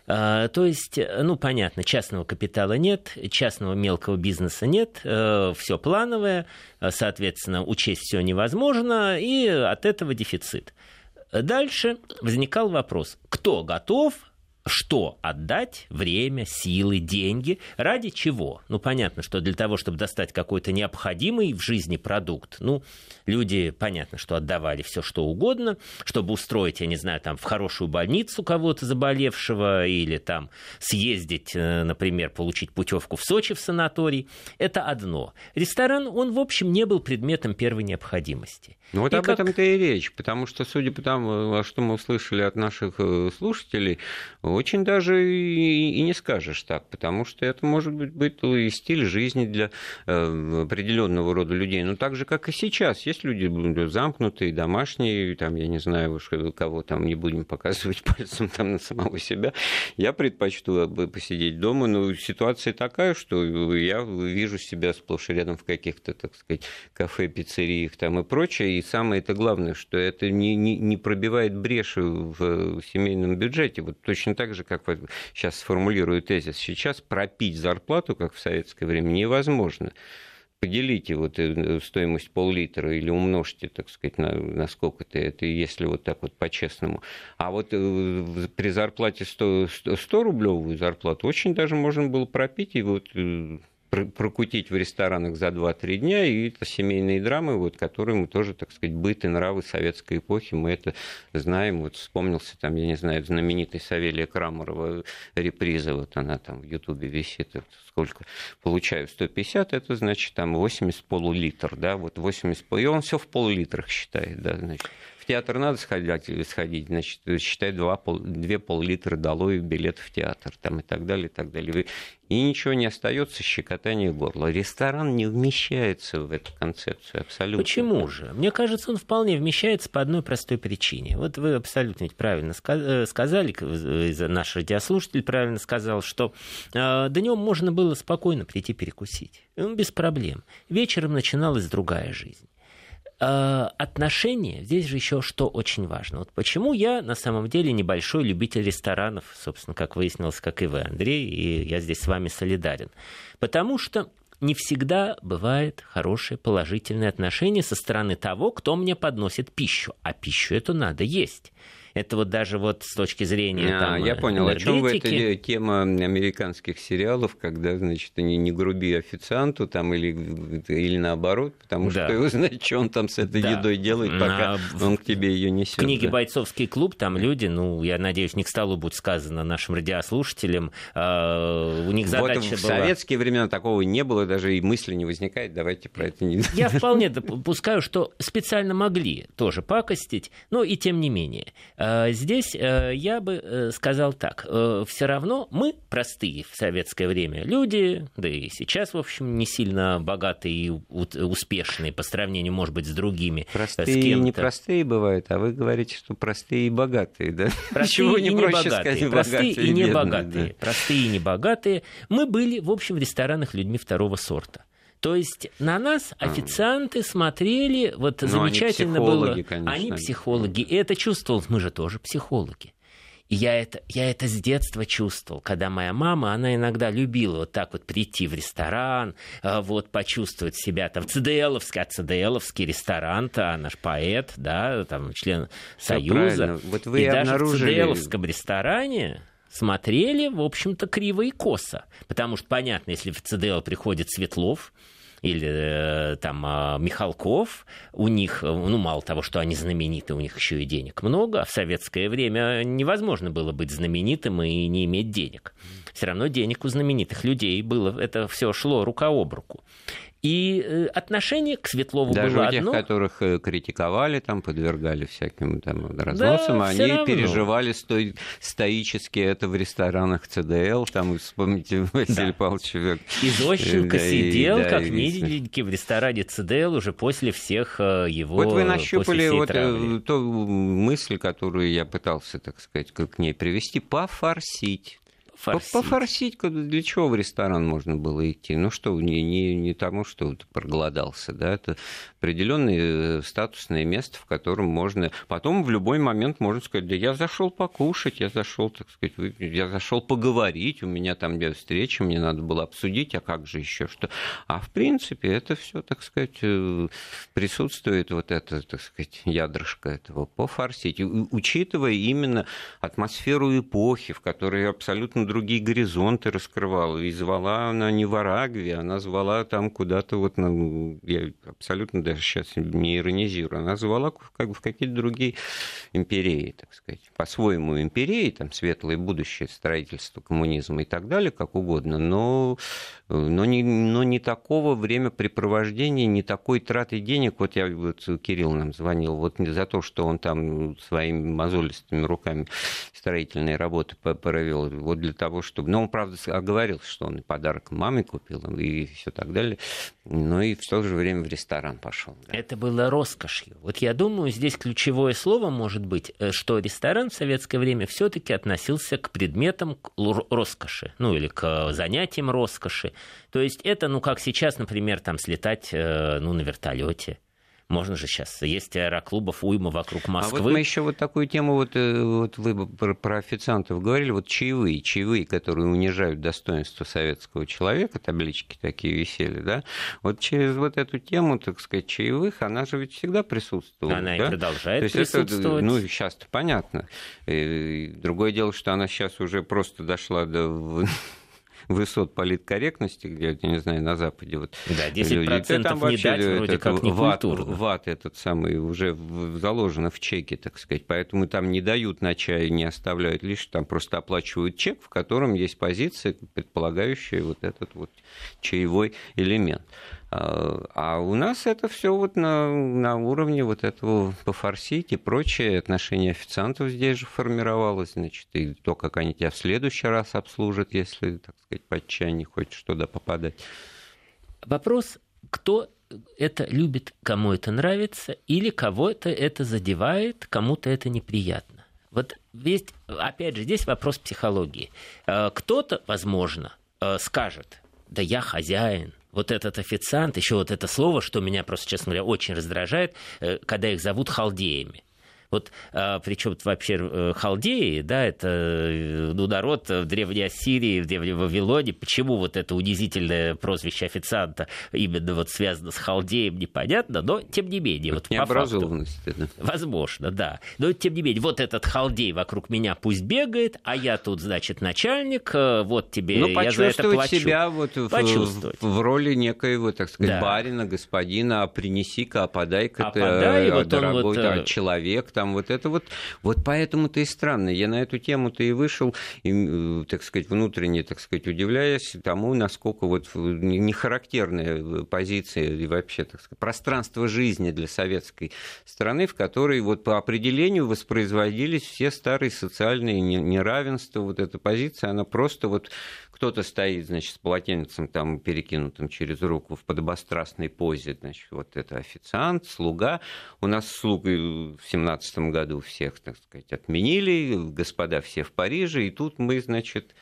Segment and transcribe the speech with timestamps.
[0.07, 6.47] А, то есть, ну, понятно, частного капитала нет, частного мелкого бизнеса нет, э, все плановое,
[6.81, 10.75] соответственно, учесть все невозможно, и от этого дефицит.
[11.33, 14.15] Дальше возникал вопрос, кто готов
[14.65, 15.87] что отдать?
[15.91, 17.59] Время, силы, деньги.
[17.77, 18.63] Ради чего?
[18.69, 22.83] Ну, понятно, что для того, чтобы достать какой-то необходимый в жизни продукт, ну,
[23.27, 27.89] люди, понятно, что отдавали все что угодно, чтобы устроить, я не знаю, там, в хорошую
[27.89, 34.29] больницу кого-то заболевшего или там съездить, э, например, получить путевку в Сочи в санаторий.
[34.59, 35.35] Это одно.
[35.55, 38.77] Ресторан, он, в общем, не был предметом первой необходимости.
[38.93, 39.41] Ну, вот и об как...
[39.41, 43.99] этом-то и речь, потому что, судя по тому, что мы услышали от наших э, слушателей,
[44.55, 49.05] очень даже и, и не скажешь так, потому что это может быть, быть и стиль
[49.05, 49.71] жизни для
[50.07, 51.83] э, определенного рода людей.
[51.83, 53.07] Но так же, как и сейчас.
[53.07, 53.51] Есть люди
[53.87, 56.21] замкнутые, домашние, там, я не знаю,
[56.55, 59.53] кого там не будем показывать пальцем там на самого себя.
[59.97, 65.65] Я предпочту посидеть дома, но ситуация такая, что я вижу себя сплошь и рядом в
[65.65, 68.79] каких-то, так сказать, кафе, пиццериях там и прочее.
[68.79, 73.83] И самое это главное, что это не, не, не пробивает бреши в семейном бюджете.
[73.83, 74.83] Вот точно так же, как
[75.33, 79.93] сейчас сформулирую тезис, сейчас пропить зарплату, как в советское время, невозможно
[80.59, 86.05] поделите вот э, стоимость пол-литра или умножьте, так сказать, на, на сколько-то это, если вот
[86.05, 87.03] так вот по-честному.
[87.37, 88.25] А вот э,
[88.55, 89.67] при зарплате 100,
[89.97, 93.59] 100 рублевую зарплату очень даже можно было пропить, и вот э,
[93.93, 98.73] прокутить в ресторанах за 2-3 дня, и это семейные драмы, вот, которые мы тоже, так
[98.73, 100.95] сказать, быт и нравы советской эпохи, мы это
[101.35, 101.83] знаем.
[101.83, 107.09] Вот вспомнился там, я не знаю, знаменитый Савелия Крамарова реприза, вот она там в Ютубе
[107.09, 107.53] висит,
[107.87, 108.25] сколько
[108.63, 113.89] получаю, 150, это значит там 80 полулитр, да, вот 80, и он все в пол-литрах
[113.89, 114.89] считает, да, значит
[115.23, 120.53] в театр надо сходить, сходить значит, считай, два, пол, две пол-литра долой билет в театр,
[120.61, 121.87] там, и так далее, и так далее.
[122.29, 124.51] И ничего не остается, щекотание горла.
[124.51, 127.63] Ресторан не вмещается в эту концепцию абсолютно.
[127.63, 128.33] Почему же?
[128.35, 131.17] Мне кажется, он вполне вмещается по одной простой причине.
[131.17, 133.55] Вот вы абсолютно правильно э, сказали,
[134.27, 136.35] наш радиослушатель правильно сказал, что
[136.75, 139.45] э, днем можно было спокойно прийти перекусить.
[139.57, 140.43] Без проблем.
[140.69, 142.49] Вечером начиналась другая жизнь.
[143.25, 146.19] Э, отношения, здесь же еще что очень важно.
[146.19, 150.81] Вот почему я на самом деле небольшой любитель ресторанов, собственно, как выяснилось, как и вы,
[150.81, 152.91] Андрей, и я здесь с вами солидарен.
[153.39, 154.11] Потому что
[154.41, 159.95] не всегда бывает хорошее положительное отношение со стороны того, кто мне подносит пищу.
[160.03, 161.53] А пищу эту надо есть.
[161.95, 165.37] Это вот даже вот с точки зрения а, там, Я понял, о чем вы, это
[165.37, 172.07] тема американских сериалов, когда, значит, они не груби официанту там или, или наоборот, потому да.
[172.07, 173.51] что его знает, что он там с этой да.
[173.53, 175.77] едой делает, пока а, он к тебе ее несет.
[175.77, 176.13] В книге да.
[176.13, 181.87] «Бойцовский клуб» там люди, ну, я надеюсь, не к столу будет сказано нашим радиослушателям, э,
[181.89, 182.77] у них задача вот в была...
[182.77, 186.43] советские времена такого не было, даже и мысли не возникает, давайте про это не...
[186.55, 191.53] Я вполне допускаю, что специально могли тоже пакостить, но и тем не менее.
[191.83, 194.47] Э, здесь э, я бы э, сказал так.
[194.87, 200.01] Все равно мы, простые в советское время люди, да и сейчас, в общем, не сильно
[200.01, 203.47] богатые и успешные по сравнению, может быть, с другими.
[203.53, 207.49] Простые и непростые бывают, а вы говорите, что простые и богатые, да?
[207.71, 210.49] Простые Ничего не и проще сказать, простые и небогатые.
[210.49, 210.55] Да.
[210.61, 211.83] Простые и небогатые.
[212.09, 214.65] Мы были, в общем, в ресторанах людьми второго сорта.
[215.03, 219.43] То есть на нас официанты смотрели, вот Но ну, замечательно они было.
[219.43, 219.73] Конечно.
[219.73, 220.61] Они психологи.
[220.61, 222.73] И это чувствовал, мы же тоже психологи.
[223.29, 227.51] И я это, я это с детства чувствовал, когда моя мама, она иногда любила вот
[227.51, 233.71] так вот прийти в ресторан, а, вот почувствовать себя там, ЦДЛовский, а ЦДЛовский ресторан-то, она
[233.71, 235.49] же поэт, да, там член
[235.79, 236.15] Всё Союза.
[236.15, 236.61] Правильно.
[236.63, 237.75] Вот вы и обнаружили...
[237.75, 239.23] даже в ЦДЛовском ресторане
[239.53, 241.85] смотрели, в общем-то, криво и косо.
[242.09, 244.73] Потому что, понятно, если в ЦДЛ приходит Светлов,
[245.23, 250.37] или э, там а, Михалков, у них, ну, мало того, что они знамениты, у них
[250.37, 255.11] еще и денег много, а в советское время невозможно было быть знаменитым и не иметь
[255.11, 255.55] денег.
[255.93, 259.63] Все равно денег у знаменитых людей было, это все шло рука об руку.
[260.23, 262.73] И э, отношение к Светлову Даже было у тех, одно.
[262.73, 267.07] которых э, критиковали, там, подвергали всяким там, разносам, да, они равно.
[267.07, 267.97] переживали сто...
[268.39, 270.85] стоически это в ресторанах ЦДЛ.
[270.93, 272.33] Там, вспомните, Василий да.
[272.35, 272.77] Павлович
[273.21, 278.07] И Зощенко да, сидел, и, как да, миленький, в ресторане ЦДЛ уже после всех э,
[278.09, 279.99] его Вот вы нащупали вот травли.
[279.99, 285.01] ту мысль, которую я пытался, так сказать, к ней привести, пофорсить
[285.43, 285.73] форсить.
[285.73, 288.57] Пофорсить, для чего в ресторан можно было идти?
[288.57, 291.77] Ну что, не, не, не тому, что ты проголодался, да, это
[292.19, 295.11] определенное э, статусное место, в котором можно...
[295.27, 299.69] Потом в любой момент можно сказать, да я зашел покушать, я зашел, так сказать, я
[299.69, 303.89] зашел поговорить, у меня там где встреча, мне надо было обсудить, а как же еще
[303.89, 304.09] что?
[304.47, 306.89] А в принципе это все, так сказать, э,
[307.35, 312.47] присутствует вот это, так сказать, ядрышко этого пофорсить, учитывая именно
[312.81, 316.99] атмосферу эпохи, в которой абсолютно другие горизонты раскрывала.
[316.99, 322.21] И звала она не в Арагве, она звала там куда-то вот, ну, я абсолютно даже
[322.21, 325.37] сейчас не иронизирую, она звала как бы в какие-то другие
[325.95, 327.01] империи, так сказать.
[327.17, 332.59] По-своему империи, там светлое будущее, строительство коммунизма и так далее, как угодно, но,
[333.09, 337.37] но, не, но не такого времяпрепровождения, не такой траты денег.
[337.39, 342.47] Вот я вот Кирилл нам звонил, вот за то, что он там своими мозолистыми руками
[342.93, 345.71] строительные работы провел, вот для того, чтобы...
[345.71, 349.59] Ну, он, правда, оговорился, что он подарок маме купил и все так далее,
[350.05, 352.17] но и в то же время в ресторан пошел.
[352.27, 352.37] Да.
[352.37, 353.57] Это было роскошью.
[353.63, 358.33] Вот я думаю, здесь ключевое слово может быть, э, что ресторан в советское время все-таки
[358.33, 362.93] относился к предметам роскоши, ну или к занятиям роскоши.
[363.31, 367.19] То есть это, ну как сейчас, например, там слетать э, ну, на вертолете
[367.69, 368.43] можно же сейчас.
[368.43, 370.39] Есть аэроклубов уйма вокруг Москвы.
[370.39, 374.11] А вот мы еще вот такую тему, вот, э, вот вы про, про официантов говорили,
[374.11, 379.65] вот чаевые, чаевые, которые унижают достоинство советского человека, таблички такие висели, да?
[380.03, 383.99] Вот через вот эту тему, так сказать, чаевых, она же ведь всегда присутствовала.
[383.99, 384.27] Она да?
[384.27, 385.63] и продолжает То есть присутствовать.
[385.65, 386.89] Это, ну, сейчас-то понятно.
[387.27, 390.85] И другое дело, что она сейчас уже просто дошла до
[391.69, 396.17] высот политкорректности, где, я не знаю, на Западе вот да, 10% люди, там вообще не
[396.17, 398.97] дать, вроде как не ват, ват этот самый уже
[399.37, 403.65] заложено в чеке, так сказать, поэтому там не дают на чай, не оставляют лишь, там
[403.65, 407.91] просто оплачивают чек, в котором есть позиция, предполагающая вот этот вот
[408.41, 409.63] чаевой элемент.
[410.15, 415.59] А, а у нас это все вот на, на уровне вот этого пофорсить и прочее.
[415.59, 420.75] Отношение официантов здесь же формировалось, значит, и то, как они тебя в следующий раз обслужат,
[420.75, 423.37] если, так сказать, по не хочешь туда попадать.
[424.45, 424.99] Вопрос,
[425.31, 425.71] кто
[426.19, 431.65] это любит, кому это нравится, или кого-то это задевает, кому-то это неприятно.
[431.91, 434.71] Вот есть, опять же, здесь вопрос психологии.
[435.07, 441.01] А, кто-то, возможно, а, скажет, да я хозяин, вот этот официант, еще вот это слово,
[441.01, 444.83] что меня просто, честно говоря, очень раздражает, э, когда их зовут халдеями.
[445.33, 450.87] Вот а, причем вообще э, халдеи, да, это э, ну, народ в Древней Ассирии, в
[450.87, 451.73] Древней Вавилоне.
[451.73, 457.61] Почему вот это унизительное прозвище официанта именно вот связано с халдеем, непонятно, но тем не
[457.61, 457.95] менее.
[457.95, 459.01] Вот, необразованность.
[459.07, 459.29] это.
[459.39, 460.41] Возможно, да.
[460.59, 464.61] Но тем не менее, вот этот халдей вокруг меня пусть бегает, а я тут, значит,
[464.61, 467.17] начальник, э, вот тебе ну, я за это плачу.
[467.17, 470.21] себя вот в, в, в роли некоего, так сказать, да.
[470.21, 475.51] барина, господина, а принеси-ка, а подай-ка, а подай, вот дорогой вот, да, человек, там вот
[475.51, 475.85] это вот,
[476.23, 477.49] вот поэтому-то и странно.
[477.49, 482.35] Я на эту тему-то и вышел, и, э, так сказать, внутренне, так сказать, удивляясь тому,
[482.35, 488.33] насколько вот нехарактерная позиция и вообще, так сказать, пространство жизни для советской
[488.65, 495.05] страны, в которой вот по определению воспроизводились все старые социальные неравенства, вот эта позиция, она
[495.05, 495.71] просто вот
[496.23, 501.79] кто-то стоит, значит, с полотенцем там перекинутым через руку в подобострастной позе, значит, вот это
[501.79, 503.01] официант, слуга.
[503.41, 508.93] У нас слуг в семнадцатом году всех, так сказать, отменили, господа все в Париже, и
[508.93, 509.97] тут мы, значит,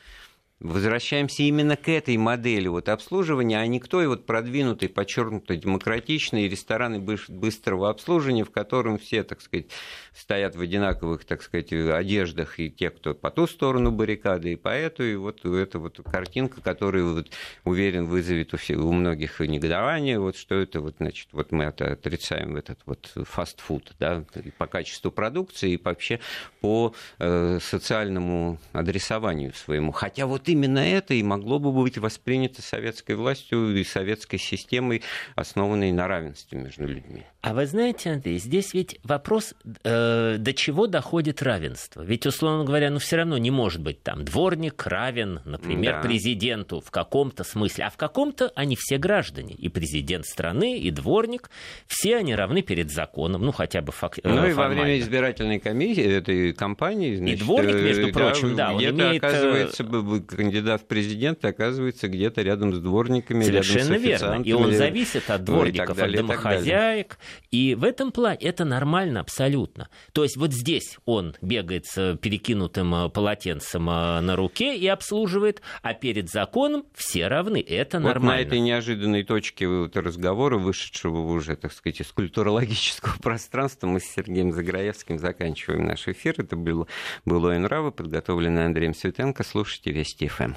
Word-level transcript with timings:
возвращаемся 0.61 1.43
именно 1.43 1.75
к 1.75 1.89
этой 1.89 2.15
модели 2.17 2.67
вот 2.67 2.87
обслуживания, 2.89 3.59
а 3.59 3.67
не 3.67 3.79
к 3.79 3.87
той 3.87 4.07
вот 4.07 4.25
продвинутой, 4.25 4.89
подчеркнутой 4.89 5.57
демократичной 5.57 6.47
рестораны 6.47 6.99
быстрого 6.99 7.89
обслуживания, 7.89 8.43
в 8.43 8.51
котором 8.51 8.97
все, 8.97 9.23
так 9.23 9.41
сказать, 9.41 9.67
стоят 10.13 10.55
в 10.55 10.61
одинаковых, 10.61 11.25
так 11.25 11.41
сказать, 11.41 11.73
одеждах, 11.73 12.59
и 12.59 12.69
те, 12.69 12.91
кто 12.91 13.15
по 13.15 13.31
ту 13.31 13.47
сторону 13.47 13.91
баррикады, 13.91 14.53
и 14.53 14.55
по 14.55 14.69
эту, 14.69 15.03
и 15.03 15.15
вот 15.15 15.43
эта 15.45 15.79
вот 15.79 15.99
картинка, 16.05 16.61
которая, 16.61 17.03
вот, 17.03 17.29
уверен, 17.63 18.05
вызовет 18.05 18.53
у, 18.53 18.57
всех, 18.57 18.79
у 18.79 18.91
многих 18.91 19.39
негодование, 19.39 20.19
вот 20.19 20.37
что 20.37 20.55
это, 20.55 20.79
вот, 20.79 20.95
значит, 20.99 21.29
вот 21.31 21.51
мы 21.51 21.63
это 21.63 21.93
отрицаем, 21.93 22.55
этот 22.55 22.79
вот 22.85 23.11
фастфуд, 23.15 23.93
да, 23.99 24.23
по 24.57 24.67
качеству 24.67 25.11
продукции 25.11 25.73
и 25.73 25.81
вообще 25.81 26.19
по 26.59 26.93
э, 27.17 27.59
социальному 27.61 28.59
адресованию 28.73 29.53
своему. 29.53 29.91
Хотя 29.91 30.27
вот 30.27 30.47
именно 30.51 30.79
это 30.79 31.13
и 31.13 31.23
могло 31.23 31.59
бы 31.59 31.71
быть 31.71 31.97
воспринято 31.97 32.61
советской 32.61 33.15
властью 33.15 33.77
и 33.77 33.83
советской 33.83 34.37
системой, 34.37 35.01
основанной 35.35 35.91
на 35.91 36.07
равенстве 36.07 36.59
между 36.59 36.87
людьми. 36.87 37.25
А 37.41 37.55
вы 37.55 37.65
знаете, 37.65 38.11
Андрей, 38.11 38.37
здесь 38.37 38.75
ведь 38.75 38.99
вопрос, 39.03 39.55
э, 39.83 40.35
до 40.37 40.53
чего 40.53 40.85
доходит 40.85 41.41
равенство. 41.41 42.03
Ведь, 42.03 42.27
условно 42.27 42.65
говоря, 42.65 42.91
ну 42.91 42.99
все 42.99 43.15
равно 43.15 43.39
не 43.39 43.49
может 43.49 43.81
быть 43.81 44.03
там 44.03 44.23
дворник 44.23 44.85
равен, 44.85 45.41
например, 45.45 45.95
да. 45.95 46.01
президенту 46.01 46.81
в 46.81 46.91
каком-то 46.91 47.43
смысле, 47.43 47.85
а 47.85 47.89
в 47.89 47.97
каком-то 47.97 48.51
они 48.53 48.75
все 48.75 48.99
граждане. 48.99 49.55
И 49.55 49.69
президент 49.69 50.27
страны, 50.27 50.77
и 50.77 50.91
дворник, 50.91 51.49
все 51.87 52.17
они 52.17 52.35
равны 52.35 52.61
перед 52.61 52.91
законом, 52.91 53.41
ну 53.41 53.51
хотя 53.51 53.81
бы 53.81 53.91
фак- 53.91 54.19
Ну 54.23 54.47
и 54.47 54.53
во 54.53 54.67
время 54.67 54.99
избирательной 54.99 55.59
комиссии, 55.59 56.03
этой 56.03 56.53
кампании... 56.53 57.15
Значит, 57.15 57.41
и 57.41 57.43
дворник, 57.43 57.73
между 57.73 58.07
э, 58.09 58.11
прочим, 58.11 58.55
да, 58.55 58.67
да 58.67 58.73
он 58.75 58.83
имеет... 58.83 59.23
Э, 59.23 59.27
оказывается, 59.27 59.83
кандидат 60.27 60.81
в 60.81 60.85
президенты 60.85 61.47
оказывается 61.47 62.07
где-то 62.07 62.43
рядом 62.43 62.71
с 62.71 62.77
дворниками, 62.77 63.43
Совершенно 63.43 63.93
рядом 63.93 63.99
с 63.99 64.03
верно. 64.03 64.43
И 64.43 64.53
он 64.53 64.73
зависит 64.73 65.27
от 65.31 65.43
дворников, 65.43 65.89
ну, 65.89 65.95
далее, 65.95 66.19
от 66.19 66.27
домохозяек. 66.27 67.17
И 67.51 67.75
в 67.75 67.83
этом 67.83 68.11
плане 68.11 68.37
это 68.41 68.65
нормально 68.65 69.19
абсолютно. 69.19 69.89
То 70.13 70.23
есть 70.23 70.37
вот 70.37 70.53
здесь 70.53 70.97
он 71.05 71.35
бегает 71.41 71.85
с 71.85 72.17
перекинутым 72.17 72.93
э, 72.95 73.09
полотенцем 73.09 73.89
э, 73.89 74.21
на 74.21 74.35
руке 74.35 74.75
и 74.77 74.87
обслуживает, 74.87 75.61
а 75.81 75.93
перед 75.93 76.29
законом 76.29 76.85
все 76.93 77.27
равны. 77.27 77.63
Это 77.65 77.99
вот 77.99 78.07
нормально. 78.07 78.41
на 78.41 78.47
этой 78.47 78.59
неожиданной 78.59 79.23
точке 79.23 79.67
разговора, 79.93 80.57
вышедшего 80.57 81.19
уже, 81.19 81.55
так 81.55 81.73
сказать, 81.73 82.01
из 82.01 82.11
культурологического 82.11 83.17
пространства, 83.21 83.87
мы 83.87 83.99
с 83.99 84.05
Сергеем 84.05 84.51
Заграевским 84.51 85.19
заканчиваем 85.19 85.85
наш 85.85 86.07
эфир. 86.07 86.35
Это 86.37 86.55
было 86.55 86.87
«Было 87.25 87.55
и 87.55 87.57
нравы», 87.57 87.91
подготовленное 87.91 88.65
Андреем 88.65 88.93
Светенко. 88.93 89.43
Слушайте 89.43 89.91
Вести 89.91 90.27
ФМ. 90.27 90.53